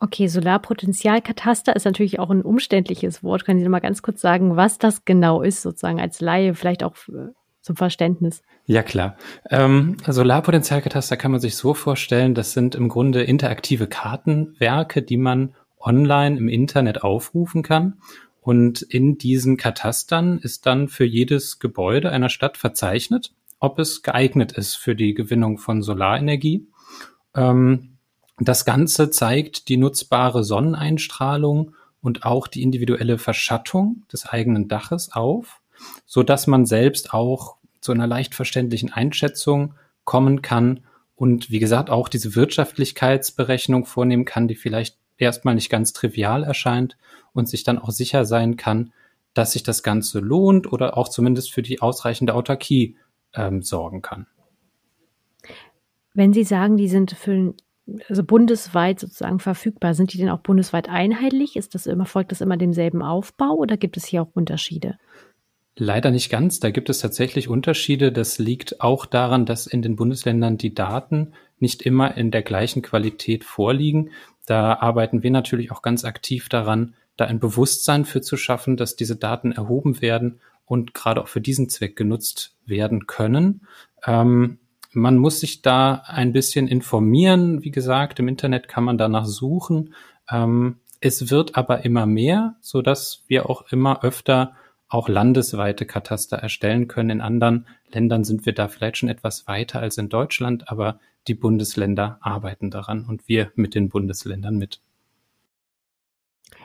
Okay, 0.03 0.27
Solarpotenzialkataster 0.27 1.75
ist 1.75 1.86
natürlich 1.86 2.20
auch 2.20 2.31
ein 2.31 2.41
umständliches 2.41 3.24
Wort. 3.24 3.46
Können 3.46 3.60
Sie 3.60 3.70
mal 3.70 3.79
ganz 3.79 4.01
kurz 4.01 4.20
sagen, 4.20 4.55
was 4.55 4.79
das 4.79 5.05
genau 5.05 5.43
ist, 5.43 5.62
sozusagen 5.62 6.01
als 6.01 6.22
Laie, 6.22 6.55
vielleicht 6.55 6.84
auch 6.84 6.96
zum 7.62 7.75
Verständnis? 7.75 8.41
Ja, 8.65 8.81
klar. 8.81 9.15
Ähm, 9.51 9.98
Solarpotenzialkataster 10.08 11.17
kann 11.17 11.29
man 11.29 11.39
sich 11.39 11.55
so 11.55 11.75
vorstellen, 11.75 12.34
das 12.34 12.53
sind 12.53 12.74
im 12.74 12.89
Grunde 12.89 13.22
interaktive 13.22 13.86
Kartenwerke, 13.86 15.03
die 15.03 15.17
man 15.17 15.53
online 15.79 16.36
im 16.36 16.48
Internet 16.48 17.03
aufrufen 17.03 17.62
kann. 17.62 18.00
Und 18.41 18.81
in 18.81 19.20
diesen 19.20 19.55
Katastern 19.55 20.39
ist 20.39 20.65
dann 20.65 20.88
für 20.88 21.05
jedes 21.05 21.60
Gebäude 21.60 22.10
einer 22.10 22.29
Stadt 22.29 22.58
verzeichnet, 22.58 23.36
ob 23.60 23.77
es 23.77 24.01
geeignet 24.01 24.51
ist 24.53 24.77
für 24.77 24.96
die 24.96 25.13
Gewinnung 25.13 25.60
von 25.60 25.84
Solarenergie. 25.84 26.65
Ähm, 27.36 27.90
das 28.39 28.65
Ganze 28.65 29.09
zeigt 29.09 29.69
die 29.69 29.77
nutzbare 29.77 30.43
Sonneneinstrahlung 30.43 31.75
und 32.01 32.25
auch 32.25 32.47
die 32.47 32.63
individuelle 32.63 33.17
Verschattung 33.17 34.03
des 34.11 34.25
eigenen 34.25 34.67
Daches 34.67 35.11
auf, 35.11 35.61
so 36.05 36.23
dass 36.23 36.47
man 36.47 36.65
selbst 36.65 37.13
auch 37.13 37.57
zu 37.79 37.91
einer 37.91 38.07
leicht 38.07 38.35
verständlichen 38.35 38.91
Einschätzung 38.91 39.75
kommen 40.03 40.41
kann 40.41 40.81
und 41.15 41.51
wie 41.51 41.59
gesagt 41.59 41.89
auch 41.89 42.09
diese 42.09 42.35
Wirtschaftlichkeitsberechnung 42.35 43.85
vornehmen 43.85 44.25
kann, 44.25 44.47
die 44.47 44.55
vielleicht 44.55 44.97
erstmal 45.17 45.55
nicht 45.55 45.69
ganz 45.69 45.93
trivial 45.93 46.43
erscheint 46.43 46.97
und 47.33 47.47
sich 47.47 47.63
dann 47.63 47.77
auch 47.77 47.91
sicher 47.91 48.25
sein 48.25 48.57
kann, 48.57 48.91
dass 49.33 49.53
sich 49.53 49.63
das 49.63 49.83
Ganze 49.83 50.19
lohnt 50.19 50.71
oder 50.71 50.97
auch 50.97 51.07
zumindest 51.07 51.51
für 51.51 51.61
die 51.61 51.81
ausreichende 51.81 52.33
Autarkie 52.33 52.97
ähm, 53.33 53.61
sorgen 53.61 54.01
kann. 54.01 54.27
Wenn 56.13 56.33
Sie 56.33 56.43
sagen, 56.43 56.75
die 56.75 56.89
sind 56.89 57.11
für 57.11 57.53
also 58.10 58.24
bundesweit 58.24 59.00
sozusagen 59.00 59.39
verfügbar. 59.39 59.93
Sind 59.93 60.13
die 60.13 60.17
denn 60.17 60.29
auch 60.29 60.39
bundesweit 60.39 60.89
einheitlich? 60.89 61.55
Ist 61.55 61.75
das 61.75 61.88
immer, 61.88 62.05
folgt 62.05 62.31
das 62.31 62.41
immer 62.41 62.57
demselben 62.57 63.01
Aufbau 63.01 63.55
oder 63.55 63.77
gibt 63.77 63.98
es 63.98 64.05
hier 64.05 64.21
auch 64.21 64.29
Unterschiede? 64.33 64.98
Leider 65.75 66.12
nicht 66.12 66.29
ganz. 66.29 66.60
Da 66.60 66.69
gibt 66.69 66.89
es 66.89 67.00
tatsächlich 67.00 67.48
Unterschiede. 67.48 68.12
Das 68.12 68.39
liegt 68.39 68.81
auch 68.81 69.05
daran, 69.05 69.45
dass 69.45 69.67
in 69.67 69.81
den 69.81 69.95
Bundesländern 69.95 70.57
die 70.57 70.74
Daten 70.74 71.33
nicht 71.60 71.81
immer 71.81 72.17
in 72.17 72.31
der 72.31 72.41
gleichen 72.41 72.81
Qualität 72.81 73.43
vorliegen. 73.43 74.12
Da 74.45 74.74
arbeiten 74.75 75.24
wir 75.24 75.31
natürlich 75.31 75.71
auch 75.71 75.81
ganz 75.81 76.03
aktiv 76.03 76.50
daran, 76.50 76.95
da 77.15 77.25
ein 77.25 77.39
Bewusstsein 77.39 78.05
für 78.05 78.21
zu 78.21 78.36
schaffen, 78.36 78.77
dass 78.77 78.95
diese 78.95 79.15
Daten 79.15 79.51
erhoben 79.51 80.01
werden 80.01 80.39
und 80.65 80.93
gerade 80.93 81.21
auch 81.21 81.27
für 81.27 81.41
diesen 81.41 81.69
Zweck 81.69 81.95
genutzt 81.95 82.55
werden 82.65 83.07
können. 83.07 83.62
Ähm, 84.05 84.60
man 84.93 85.17
muss 85.17 85.39
sich 85.39 85.62
da 85.62 86.03
ein 86.05 86.33
bisschen 86.33 86.67
informieren. 86.67 87.63
Wie 87.63 87.71
gesagt, 87.71 88.19
im 88.19 88.27
Internet 88.27 88.67
kann 88.67 88.83
man 88.83 88.98
danach 88.98 89.25
suchen. 89.25 89.93
Ähm, 90.29 90.79
es 91.00 91.29
wird 91.31 91.55
aber 91.55 91.86
immer 91.86 92.05
mehr, 92.05 92.55
so 92.62 92.81
dass 92.81 93.24
wir 93.27 93.50
auch 93.50 93.71
immer 93.71 94.03
öfter 94.03 94.53
auch 94.88 95.07
landesweite 95.07 95.86
Kataster 95.86 96.38
erstellen 96.38 96.88
können. 96.88 97.10
In 97.10 97.21
anderen 97.21 97.65
Ländern 97.91 98.24
sind 98.25 98.45
wir 98.45 98.53
da 98.53 98.67
vielleicht 98.67 98.98
schon 98.98 99.10
etwas 99.10 99.48
weiter 99.48 99.79
als 99.79 99.98
in 99.98 100.10
Deutschland, 100.10 100.69
aber 100.69 101.00
die 101.27 101.33
Bundesländer 101.33 102.17
arbeiten 102.19 102.69
daran 102.69 103.05
und 103.05 103.27
wir 103.27 103.51
mit 103.55 103.74
den 103.74 103.89
Bundesländern 103.89 104.57
mit. 104.57 104.81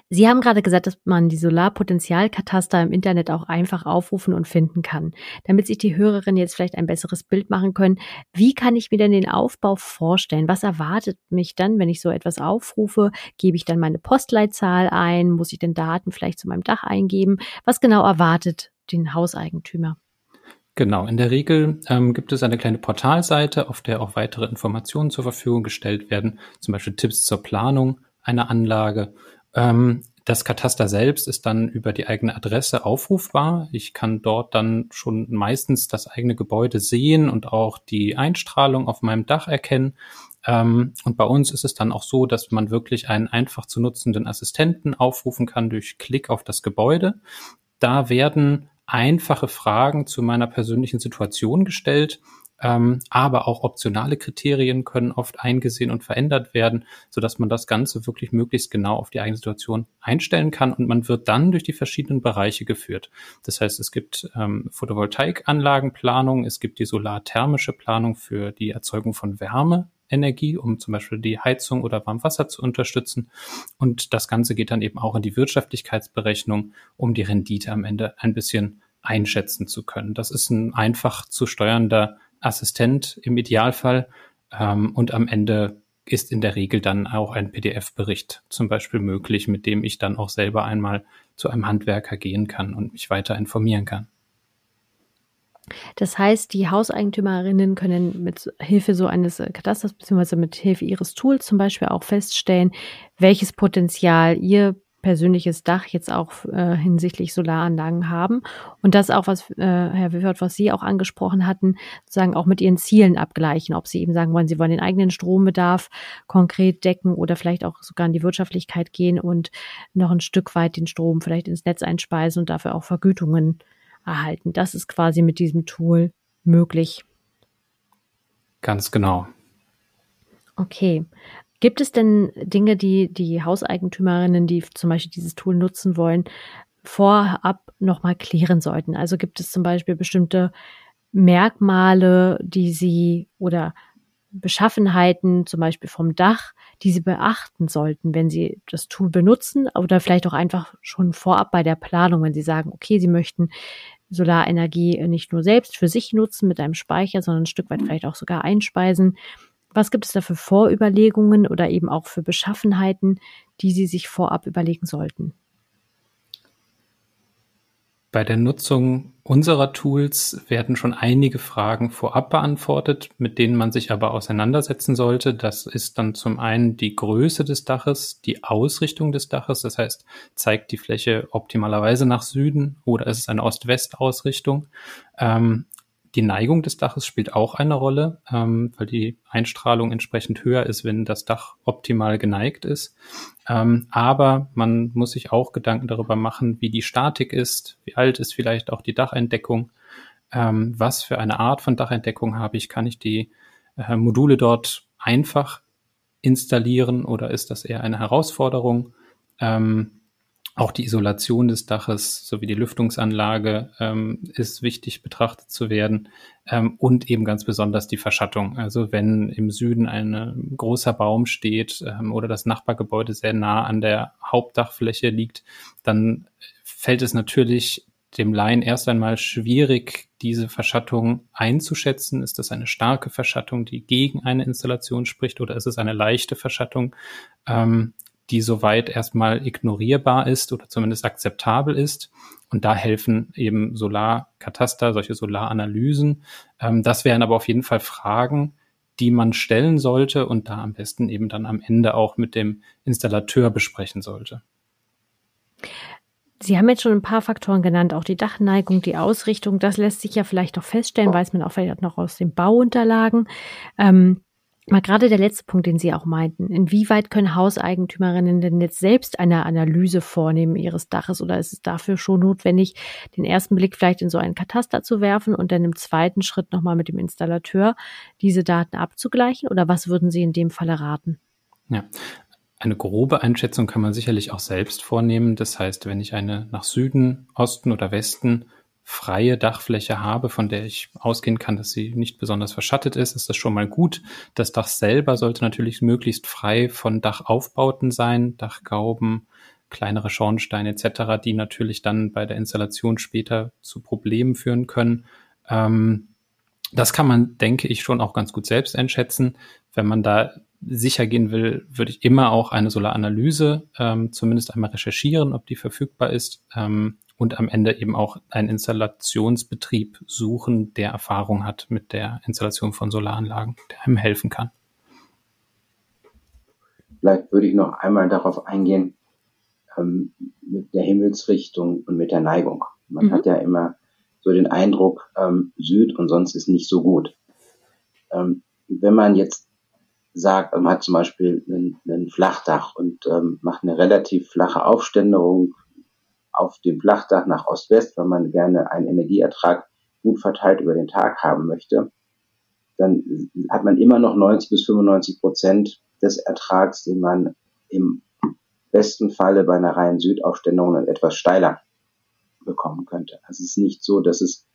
Sie 0.09 0.29
haben 0.29 0.41
gerade 0.41 0.63
gesagt, 0.63 0.87
dass 0.87 0.99
man 1.05 1.29
die 1.29 1.37
Solarpotenzialkataster 1.37 2.81
im 2.81 2.93
Internet 2.93 3.29
auch 3.29 3.43
einfach 3.45 3.87
aufrufen 3.87 4.35
und 4.35 4.47
finden 4.47 4.83
kann. 4.83 5.13
Damit 5.45 5.67
sich 5.67 5.79
die 5.79 5.97
Hörerinnen 5.97 6.37
jetzt 6.37 6.55
vielleicht 6.55 6.79
ein 6.79 6.87
besseres 6.87 7.25
Bild 7.25 7.51
machen 7.51 7.75
können, 7.75 7.99
wie 8.33 8.55
kann 8.55 8.77
ich 8.77 8.93
mir 8.93 8.99
denn 8.99 9.11
den 9.11 9.29
Aufbau 9.29 9.75
vorstellen? 9.75 10.47
Was 10.47 10.63
erwartet 10.63 11.19
mich 11.29 11.57
dann, 11.57 11.81
wenn 11.81 11.89
ich 11.89 12.01
so 12.01 12.11
etwas 12.11 12.39
aufrufe? 12.39 13.11
Gebe 13.37 13.57
ich 13.57 13.65
dann 13.65 13.81
meine 13.81 13.99
Postleitzahl 13.99 14.89
ein? 14.91 15.31
Muss 15.31 15.53
ich 15.53 15.59
denn 15.59 15.75
Daten 15.75 16.13
vielleicht 16.13 16.39
zu 16.39 16.49
meinem 16.49 16.63
Dach 16.63 16.85
eingeben? 16.85 17.39
Was 17.65 17.81
genau 17.81 18.07
erwartet 18.07 18.71
den 18.93 19.13
Hauseigentümer? 19.13 19.97
Genau, 20.77 21.07
in 21.07 21.17
der 21.17 21.33
Regel 21.33 21.81
ähm, 21.89 22.15
gibt 22.15 22.31
es 22.33 22.45
eine 22.45 22.59
kleine 22.59 22.79
Portalseite, 22.79 23.69
auf 23.69 23.81
der 23.81 24.01
auch 24.01 24.15
weitere 24.15 24.45
Informationen 24.45 25.11
zur 25.11 25.25
Verfügung 25.25 25.65
gestellt 25.65 26.11
werden, 26.11 26.39
zum 26.61 26.73
Beispiel 26.73 26.95
Tipps 26.95 27.25
zur 27.25 27.43
Planung 27.43 28.01
einer 28.21 28.51
Anlage 28.51 29.15
ähm, 29.57 30.03
das 30.27 30.45
Kataster 30.45 30.89
selbst 30.89 31.29
ist 31.29 31.47
dann 31.47 31.69
über 31.69 31.93
die 31.93 32.09
eigene 32.09 32.35
Adresse 32.35 32.85
aufrufbar. 32.85 33.69
Ich 33.71 33.95
kann 33.95 34.23
dort 34.23 34.57
dann 34.57 34.89
schon 34.91 35.29
meistens 35.31 35.87
das 35.87 36.09
eigene 36.09 36.35
Gebäude 36.35 36.81
sehen 36.81 37.31
und 37.31 37.53
auch 37.53 37.79
die 37.79 38.17
Einstrahlung 38.17 38.89
auf 38.89 39.03
meinem 39.03 39.27
Dach 39.27 39.47
erkennen. 39.47 39.95
Ähm, 40.45 40.95
und 41.05 41.17
bei 41.17 41.25
uns 41.25 41.53
ist 41.53 41.65
es 41.65 41.75
dann 41.75 41.93
auch 41.93 42.03
so, 42.03 42.27
dass 42.27 42.51
man 42.51 42.71
wirklich 42.71 43.09
einen 43.09 43.29
einfach 43.29 43.67
zu 43.67 43.81
nutzenden 43.81 44.27
Assistenten 44.27 44.95
aufrufen 44.95 45.47
kann 45.47 45.71
durch 45.71 45.97
Klick 45.97 46.29
auf 46.29 46.43
das 46.43 46.63
Gebäude. 46.63 47.21
Da 47.79 48.09
werden 48.09 48.69
einfache 48.85 49.47
Fragen 49.47 50.09
zu 50.09 50.23
meiner 50.23 50.49
persönlichen 50.49 50.99
Situation 50.99 51.65
gestellt 51.65 52.21
ähm, 52.61 53.01
aber 53.11 53.49
auch 53.49 53.63
optionale 53.63 54.17
Kriterien 54.17 54.85
können 54.85 55.13
oft 55.13 55.41
eingesehen 55.41 55.91
und 55.91 56.05
verändert 56.05 56.55
werden, 56.55 56.85
so 57.11 57.21
dass 57.21 57.39
man 57.39 57.49
das 57.49 57.67
Ganze 57.67 58.07
wirklich 58.07 58.33
möglichst 58.33 58.71
genau 58.71 58.97
auf 58.97 59.11
die 59.11 59.21
eigene 59.21 59.37
Situation 59.37 59.87
einstellen 60.01 60.51
kann 60.51 60.73
und 60.73 60.87
man 60.87 61.09
wird 61.09 61.29
dann 61.29 61.51
durch 61.51 61.63
die 61.63 61.73
verschiedenen 61.73 62.23
Bereiche 62.23 62.65
geführt. 62.65 63.11
Das 63.45 63.61
heißt, 63.61 63.81
es 63.81 63.91
gibt 63.91 64.29
ähm, 64.35 64.69
Photovoltaikanlagenplanung, 64.71 66.45
es 66.45 66.61
gibt 66.61 66.79
die 66.79 66.87
solarthermische 66.87 67.73
Planung 67.73 68.15
für 68.15 68.53
die 68.53 68.71
Erzeugung 68.71 69.15
von 69.15 69.41
Wärme 69.41 69.89
Energie, 70.09 70.57
um 70.57 70.79
zum 70.79 70.93
Beispiel 70.93 71.19
die 71.19 71.39
Heizung 71.39 71.83
oder 71.83 72.05
Warmwasser 72.07 72.49
zu 72.49 72.63
unterstützen. 72.63 73.31
Und 73.79 74.13
das 74.15 74.29
Ganze 74.29 74.55
geht 74.55 74.71
dann 74.71 74.83
eben 74.83 74.99
auch 74.99 75.17
in 75.17 75.23
die 75.23 75.37
Wirtschaftlichkeitsberechnung, 75.37 76.73
um 76.97 77.15
die 77.15 77.23
Rendite 77.23 77.73
am 77.73 77.85
Ende 77.85 78.15
ein 78.19 78.35
bisschen 78.35 78.83
einschätzen 79.03 79.67
zu 79.67 79.85
können. 79.85 80.15
Das 80.15 80.31
ist 80.31 80.51
ein 80.51 80.75
einfach 80.75 81.29
zu 81.29 81.47
steuernder 81.47 82.19
Assistent 82.41 83.19
im 83.23 83.37
Idealfall. 83.37 84.09
Ähm, 84.53 84.95
und 84.95 85.13
am 85.15 85.29
Ende 85.29 85.81
ist 86.05 86.31
in 86.31 86.41
der 86.41 86.55
Regel 86.55 86.81
dann 86.81 87.07
auch 87.07 87.33
ein 87.33 87.51
PDF-Bericht 87.51 88.43
zum 88.49 88.69
Beispiel 88.69 89.01
möglich, 89.01 89.49
mit 89.49 89.67
dem 89.67 89.83
ich 89.83 89.99
dann 89.99 90.17
auch 90.17 90.29
selber 90.29 90.65
einmal 90.65 91.05
zu 91.35 91.51
einem 91.51 91.67
Handwerker 91.67 92.17
gehen 92.17 92.47
kann 92.47 92.75
und 92.75 92.93
mich 92.93 93.11
weiter 93.11 93.37
informieren 93.37 93.85
kann. 93.85 94.07
Das 95.97 96.17
heißt, 96.17 96.53
die 96.53 96.69
Hauseigentümerinnen 96.69 97.75
können 97.75 98.23
mit 98.23 98.53
Hilfe 98.61 98.95
so 98.95 99.09
eines 99.09 99.39
Katasters 99.39 99.95
beziehungsweise 99.95 100.37
mit 100.37 100.55
Hilfe 100.55 100.85
ihres 100.85 101.15
Tools 101.15 101.45
zum 101.45 101.59
Beispiel 101.59 101.89
auch 101.89 102.05
feststellen, 102.05 102.71
welches 103.19 103.53
Potenzial 103.53 104.39
ihr 104.39 104.77
persönliches 105.07 105.63
Dach 105.63 105.87
jetzt 105.87 106.11
auch 106.11 106.45
äh, 106.47 106.77
hinsichtlich 106.77 107.33
Solaranlagen 107.33 108.11
haben. 108.11 108.43
Und 108.83 108.97
das 108.97 109.09
auch, 109.09 109.29
was 109.29 109.49
äh, 109.51 109.63
Herr 109.65 110.11
Wiffert, 110.11 110.41
was 110.41 110.57
Sie 110.57 110.73
auch 110.73 110.83
angesprochen 110.83 111.47
hatten, 111.47 111.77
sozusagen 112.07 112.35
auch 112.35 112.45
mit 112.45 112.61
Ihren 112.61 112.77
Zielen 112.77 113.17
abgleichen, 113.17 113.77
ob 113.77 113.87
Sie 113.87 114.01
eben 114.01 114.13
sagen 114.13 114.33
wollen, 114.33 114.49
Sie 114.49 114.59
wollen 114.59 114.73
den 114.73 114.81
eigenen 114.81 115.11
Strombedarf 115.11 115.91
konkret 116.27 116.85
decken 116.85 117.15
oder 117.15 117.37
vielleicht 117.37 117.65
auch 117.65 117.85
sogar 117.85 118.09
in 118.09 118.15
die 118.15 118.25
Wirtschaftlichkeit 118.25 118.93
gehen 118.93 119.21
und 119.21 119.53
noch 119.95 120.11
ein 120.11 120.19
Stück 120.19 120.57
weit 120.57 120.77
den 120.77 120.89
Strom 120.89 121.21
vielleicht 121.21 121.47
ins 121.47 121.65
Netz 121.65 121.85
einspeisen 121.85 122.41
und 122.41 122.51
dafür 122.51 122.75
auch 122.75 122.83
Vergütungen 122.83 123.61
erhalten. 124.05 124.53
Das 124.53 124.75
ist 124.75 124.89
quasi 124.89 125.23
mit 125.23 125.39
diesem 125.39 125.67
Tool 125.67 126.11
möglich. 126.43 127.05
Ganz 128.61 128.91
genau. 128.91 129.29
Okay. 130.57 131.05
Gibt 131.61 131.81
es 131.81 131.93
denn 131.93 132.31
Dinge, 132.37 132.77
die 132.77 133.13
die 133.13 133.43
Hauseigentümerinnen, 133.43 134.47
die 134.47 134.63
zum 134.75 134.91
Beispiel 134.91 135.11
dieses 135.11 135.35
Tool 135.35 135.55
nutzen 135.55 135.97
wollen, 135.97 136.25
vorab 136.85 137.73
nochmal 137.79 138.15
klären 138.15 138.61
sollten? 138.61 138.97
Also 138.97 139.17
gibt 139.17 139.41
es 139.41 139.51
zum 139.53 139.63
Beispiel 139.63 139.97
bestimmte 139.97 140.53
Merkmale, 141.13 142.39
die 142.43 142.73
sie 142.73 143.29
oder 143.39 143.75
Beschaffenheiten, 144.31 145.47
zum 145.47 145.61
Beispiel 145.61 145.89
vom 145.89 146.15
Dach, 146.15 146.53
die 146.83 146.93
sie 146.93 147.01
beachten 147.01 147.69
sollten, 147.69 148.15
wenn 148.15 148.29
sie 148.29 148.61
das 148.71 148.89
Tool 148.89 149.09
benutzen 149.09 149.69
oder 149.75 149.99
vielleicht 150.01 150.27
auch 150.27 150.35
einfach 150.35 150.75
schon 150.83 151.15
vorab 151.15 151.51
bei 151.53 151.63
der 151.63 151.77
Planung, 151.77 152.23
wenn 152.23 152.35
sie 152.35 152.43
sagen, 152.43 152.71
okay, 152.73 152.99
sie 152.99 153.09
möchten 153.09 153.49
Solarenergie 154.11 155.07
nicht 155.09 155.33
nur 155.33 155.43
selbst 155.43 155.77
für 155.77 155.89
sich 155.89 156.13
nutzen 156.13 156.49
mit 156.49 156.61
einem 156.61 156.75
Speicher, 156.75 157.23
sondern 157.23 157.45
ein 157.45 157.47
Stück 157.47 157.71
weit 157.71 157.83
vielleicht 157.83 158.05
auch 158.05 158.15
sogar 158.15 158.45
einspeisen. 158.45 159.17
Was 159.77 159.91
gibt 159.91 160.07
es 160.07 160.13
da 160.13 160.23
für 160.23 160.37
Vorüberlegungen 160.37 161.47
oder 161.47 161.69
eben 161.69 161.91
auch 161.91 162.07
für 162.07 162.23
Beschaffenheiten, 162.23 163.21
die 163.61 163.73
Sie 163.73 163.87
sich 163.87 164.09
vorab 164.09 164.47
überlegen 164.47 164.87
sollten? 164.87 165.35
Bei 168.11 168.25
der 168.25 168.39
Nutzung 168.39 169.13
unserer 169.23 169.75
Tools 169.75 170.41
werden 170.49 170.77
schon 170.77 170.95
einige 170.95 171.39
Fragen 171.39 171.91
vorab 171.91 172.31
beantwortet, 172.31 173.11
mit 173.19 173.37
denen 173.37 173.55
man 173.55 173.71
sich 173.71 173.91
aber 173.91 174.15
auseinandersetzen 174.15 174.97
sollte. 174.97 175.35
Das 175.35 175.67
ist 175.67 175.99
dann 175.99 176.15
zum 176.15 176.41
einen 176.41 176.79
die 176.79 176.97
Größe 176.97 177.45
des 177.45 177.67
Daches, 177.67 178.23
die 178.23 178.45
Ausrichtung 178.45 179.13
des 179.13 179.29
Daches, 179.29 179.61
das 179.61 179.77
heißt, 179.77 180.07
zeigt 180.35 180.73
die 180.73 180.79
Fläche 180.79 181.29
optimalerweise 181.33 182.07
nach 182.07 182.23
Süden 182.23 182.79
oder 182.87 183.09
ist 183.09 183.19
es 183.19 183.29
eine 183.29 183.43
Ost-West-Ausrichtung. 183.43 184.69
Ähm, 185.19 185.67
die 186.17 186.23
Neigung 186.23 186.63
des 186.63 186.79
Daches 186.79 187.07
spielt 187.07 187.35
auch 187.35 187.55
eine 187.55 187.75
Rolle, 187.75 188.21
ähm, 188.33 188.73
weil 188.77 188.87
die 188.87 189.19
Einstrahlung 189.29 189.93
entsprechend 189.93 190.43
höher 190.45 190.65
ist, 190.65 190.83
wenn 190.83 191.05
das 191.05 191.25
Dach 191.27 191.57
optimal 191.65 192.19
geneigt 192.19 192.65
ist. 192.65 192.97
Ähm, 193.47 193.87
aber 193.91 194.49
man 194.55 194.91
muss 194.95 195.13
sich 195.13 195.31
auch 195.31 195.53
Gedanken 195.53 195.87
darüber 195.87 196.17
machen, 196.17 196.61
wie 196.61 196.71
die 196.71 196.83
Statik 196.83 197.33
ist, 197.33 197.79
wie 197.85 197.97
alt 197.97 198.19
ist 198.19 198.35
vielleicht 198.35 198.73
auch 198.73 198.81
die 198.81 198.95
Dacheindeckung, 198.95 199.71
ähm, 200.33 200.75
was 200.77 201.05
für 201.05 201.19
eine 201.19 201.39
Art 201.39 201.61
von 201.61 201.77
Dacheindeckung 201.77 202.39
habe 202.39 202.57
ich, 202.57 202.69
kann 202.69 202.87
ich 202.87 202.99
die 202.99 203.31
äh, 203.77 203.97
Module 203.97 204.37
dort 204.37 204.87
einfach 204.99 205.61
installieren 206.23 207.05
oder 207.05 207.31
ist 207.31 207.51
das 207.51 207.65
eher 207.65 207.83
eine 207.83 207.99
Herausforderung? 207.99 208.95
Ähm, 209.39 210.01
auch 210.57 210.73
die 210.73 210.85
Isolation 210.85 211.49
des 211.49 211.67
Daches 211.67 212.27
sowie 212.27 212.47
die 212.47 212.55
Lüftungsanlage 212.55 213.71
ähm, 213.79 214.21
ist 214.33 214.63
wichtig 214.63 215.03
betrachtet 215.03 215.51
zu 215.51 215.69
werden 215.69 216.09
ähm, 216.47 216.77
und 216.79 217.11
eben 217.11 217.27
ganz 217.27 217.45
besonders 217.45 217.89
die 217.89 217.99
Verschattung. 217.99 218.57
Also 218.57 218.91
wenn 218.91 219.29
im 219.29 219.51
Süden 219.51 219.87
ein 219.87 220.55
großer 220.57 220.95
Baum 220.95 221.27
steht 221.27 221.85
ähm, 221.87 222.11
oder 222.11 222.27
das 222.27 222.47
Nachbargebäude 222.47 223.13
sehr 223.13 223.35
nah 223.35 223.65
an 223.65 223.83
der 223.83 224.15
Hauptdachfläche 224.25 225.11
liegt, 225.11 225.45
dann 225.83 226.27
fällt 226.65 227.03
es 227.03 227.13
natürlich 227.13 227.87
dem 228.17 228.33
Laien 228.33 228.63
erst 228.63 228.89
einmal 228.89 229.19
schwierig, 229.19 230.09
diese 230.23 230.49
Verschattung 230.49 231.29
einzuschätzen. 231.35 232.23
Ist 232.23 232.39
das 232.39 232.51
eine 232.51 232.67
starke 232.67 233.11
Verschattung, 233.11 233.67
die 233.67 233.83
gegen 233.83 234.21
eine 234.21 234.45
Installation 234.45 235.05
spricht, 235.05 235.43
oder 235.43 235.55
ist 235.55 235.67
es 235.67 235.77
eine 235.77 235.93
leichte 235.93 236.35
Verschattung? 236.35 236.97
Ähm, 237.47 237.93
die 238.31 238.41
soweit 238.41 238.89
erstmal 238.89 239.47
ignorierbar 239.47 240.27
ist 240.27 240.53
oder 240.53 240.69
zumindest 240.69 241.05
akzeptabel 241.05 241.77
ist. 241.77 242.11
Und 242.51 242.65
da 242.65 242.75
helfen 242.75 243.33
eben 243.35 243.77
Solarkataster, 243.77 244.93
solche 244.93 245.15
Solaranalysen. 245.15 246.25
Ähm, 246.61 246.83
das 246.83 247.05
wären 247.05 247.23
aber 247.23 247.37
auf 247.37 247.49
jeden 247.49 247.63
Fall 247.63 247.81
Fragen, 247.81 248.55
die 249.01 249.11
man 249.11 249.33
stellen 249.33 249.79
sollte 249.79 250.27
und 250.27 250.49
da 250.49 250.63
am 250.63 250.73
besten 250.73 251.09
eben 251.09 251.29
dann 251.29 251.47
am 251.47 251.61
Ende 251.61 251.95
auch 251.95 252.17
mit 252.17 252.35
dem 252.35 252.63
Installateur 252.85 253.51
besprechen 253.51 254.03
sollte. 254.03 254.43
Sie 256.43 256.59
haben 256.59 256.69
jetzt 256.69 256.83
schon 256.83 256.93
ein 256.93 257.03
paar 257.03 257.23
Faktoren 257.23 257.63
genannt, 257.63 257.95
auch 257.95 258.05
die 258.05 258.17
Dachneigung, 258.17 258.83
die 258.83 258.97
Ausrichtung. 258.97 259.59
Das 259.59 259.79
lässt 259.79 260.03
sich 260.03 260.15
ja 260.15 260.25
vielleicht 260.25 260.59
auch 260.59 260.63
feststellen, 260.63 261.13
weiß 261.13 261.33
man 261.33 261.43
auch 261.43 261.53
vielleicht 261.53 261.83
noch 261.83 261.97
aus 261.97 262.17
den 262.17 262.35
Bauunterlagen. 262.35 263.27
Ähm, 263.79 264.21
Mal 264.69 264.81
gerade 264.81 265.09
der 265.09 265.19
letzte 265.19 265.45
Punkt, 265.45 265.67
den 265.67 265.79
Sie 265.79 265.95
auch 265.95 266.07
meinten. 266.07 266.49
Inwieweit 266.49 267.09
können 267.09 267.37
Hauseigentümerinnen 267.37 268.41
denn 268.41 268.61
jetzt 268.61 268.81
selbst 268.81 269.21
eine 269.21 269.47
Analyse 269.47 270.01
vornehmen 270.01 270.57
ihres 270.57 270.89
Daches 270.89 271.23
oder 271.23 271.39
ist 271.39 271.53
es 271.53 271.63
dafür 271.63 271.97
schon 271.97 272.21
notwendig, 272.21 272.75
den 273.17 273.25
ersten 273.25 273.55
Blick 273.55 273.77
vielleicht 273.77 274.03
in 274.03 274.11
so 274.11 274.19
einen 274.19 274.35
Kataster 274.35 274.83
zu 274.83 275.01
werfen 275.01 275.37
und 275.37 275.53
dann 275.53 275.65
im 275.65 275.77
zweiten 275.77 276.23
Schritt 276.23 276.51
nochmal 276.51 276.75
mit 276.75 276.89
dem 276.89 276.99
Installateur 276.99 277.77
diese 278.21 278.43
Daten 278.43 278.77
abzugleichen 278.77 279.49
oder 279.49 279.69
was 279.69 279.87
würden 279.87 280.11
Sie 280.11 280.23
in 280.23 280.33
dem 280.33 280.51
Falle 280.51 280.81
raten? 280.81 281.21
Ja, 281.69 281.85
eine 282.59 282.77
grobe 282.77 283.23
Einschätzung 283.23 283.69
kann 283.69 283.83
man 283.83 283.93
sicherlich 283.93 284.33
auch 284.33 284.41
selbst 284.41 284.83
vornehmen. 284.83 285.37
Das 285.37 285.61
heißt, 285.61 285.87
wenn 285.87 286.01
ich 286.01 286.13
eine 286.15 286.49
nach 286.51 286.65
Süden, 286.65 287.29
Osten 287.35 287.71
oder 287.71 287.93
Westen 287.93 288.47
freie 288.89 289.37
Dachfläche 289.37 290.01
habe, 290.01 290.29
von 290.29 290.49
der 290.49 290.65
ich 290.65 290.91
ausgehen 290.95 291.41
kann, 291.41 291.57
dass 291.57 291.73
sie 291.73 291.93
nicht 291.97 292.19
besonders 292.19 292.53
verschattet 292.53 292.95
ist, 292.95 293.17
ist 293.17 293.29
das 293.29 293.37
schon 293.37 293.53
mal 293.53 293.67
gut. 293.67 294.01
Das 294.35 294.53
Dach 294.53 294.69
selber 294.69 295.17
sollte 295.17 295.43
natürlich 295.43 295.83
möglichst 295.83 296.29
frei 296.29 296.69
von 296.69 297.01
Dachaufbauten 297.01 297.91
sein, 297.91 298.37
Dachgauben, 298.37 299.27
kleinere 299.71 300.09
Schornsteine 300.09 300.69
etc., 300.69 301.21
die 301.23 301.33
natürlich 301.33 301.83
dann 301.83 302.13
bei 302.13 302.27
der 302.27 302.37
Installation 302.37 302.97
später 302.97 303.51
zu 303.61 303.81
Problemen 303.81 304.37
führen 304.37 304.69
können. 304.69 305.07
Ähm, 305.49 306.07
das 306.71 306.93
kann 306.93 307.09
man, 307.09 307.37
denke 307.39 307.67
ich, 307.67 307.83
schon 307.83 308.01
auch 308.01 308.13
ganz 308.13 308.33
gut 308.33 308.47
selbst 308.47 308.77
einschätzen. 308.77 309.37
Wenn 309.75 309.87
man 309.87 310.05
da 310.05 310.31
sicher 310.61 311.07
gehen 311.07 311.31
will, 311.31 311.67
würde 311.69 311.91
ich 311.91 312.05
immer 312.05 312.31
auch 312.31 312.53
eine 312.53 312.71
Solaranalyse 312.71 313.69
ähm, 313.79 314.13
zumindest 314.13 314.55
einmal 314.55 314.71
recherchieren, 314.71 315.33
ob 315.33 315.47
die 315.47 315.57
verfügbar 315.57 316.11
ist. 316.11 316.45
Ähm, 316.55 316.99
und 317.19 317.39
am 317.39 317.49
Ende 317.49 317.81
eben 317.81 317.97
auch 317.97 318.19
einen 318.29 318.49
Installationsbetrieb 318.49 319.99
suchen, 320.07 320.75
der 320.75 320.91
Erfahrung 320.91 321.45
hat 321.47 321.67
mit 321.71 321.93
der 321.93 322.21
Installation 322.27 322.73
von 322.73 322.91
Solaranlagen, 322.91 323.57
der 323.71 323.87
einem 323.87 323.97
helfen 323.97 324.29
kann. 324.29 324.51
Vielleicht 327.01 327.33
würde 327.33 327.47
ich 327.47 327.55
noch 327.55 327.73
einmal 327.73 328.09
darauf 328.09 328.47
eingehen, 328.47 328.97
ähm, 329.79 330.13
mit 330.43 330.75
der 330.75 330.83
Himmelsrichtung 330.83 331.85
und 331.87 331.97
mit 331.97 332.11
der 332.11 332.21
Neigung. 332.21 332.65
Man 332.89 333.07
mhm. 333.07 333.13
hat 333.13 333.27
ja 333.27 333.37
immer 333.37 333.77
so 334.21 334.33
den 334.33 334.47
Eindruck, 334.47 335.11
ähm, 335.17 335.53
Süd 335.57 335.97
und 335.97 336.09
sonst 336.09 336.35
ist 336.35 336.49
nicht 336.49 336.69
so 336.69 336.83
gut. 336.83 337.17
Ähm, 338.11 338.43
wenn 338.69 338.95
man 338.95 339.15
jetzt 339.15 339.49
sagt, 340.19 340.55
man 340.55 340.69
hat 340.69 340.83
zum 340.83 340.95
Beispiel 340.95 341.45
ein 341.49 342.09
Flachdach 342.09 342.75
und 342.75 343.07
ähm, 343.07 343.39
macht 343.43 343.63
eine 343.63 343.77
relativ 343.77 344.31
flache 344.31 344.65
Aufständerung, 344.65 345.55
auf 346.33 346.59
dem 346.61 346.81
Flachdach 346.81 347.27
nach 347.27 347.47
Ost-West, 347.47 347.97
weil 347.97 348.07
man 348.07 348.31
gerne 348.31 348.71
einen 348.71 348.89
Energieertrag 348.89 349.67
gut 350.03 350.21
verteilt 350.21 350.61
über 350.61 350.75
den 350.75 350.87
Tag 350.87 351.23
haben 351.23 351.47
möchte, 351.47 351.91
dann 352.77 353.03
hat 353.51 353.65
man 353.65 353.79
immer 353.79 353.99
noch 353.99 354.15
90 354.15 354.51
bis 354.51 354.67
95 354.67 355.21
Prozent 355.21 355.83
des 356.03 356.19
Ertrags, 356.19 356.85
den 356.85 357.01
man 357.01 357.35
im 357.69 358.03
besten 358.71 359.11
Falle 359.11 359.45
bei 359.45 359.57
einer 359.57 359.77
reinen 359.77 359.99
Südaufstellung 359.99 360.75
dann 360.75 360.89
etwas 360.89 361.17
steiler 361.17 361.61
bekommen 362.45 362.85
könnte. 362.85 363.19
Also 363.23 363.43
es 363.43 363.51
ist 363.51 363.59
nicht 363.59 363.83
so, 363.83 364.01
dass 364.01 364.21
es, 364.21 364.47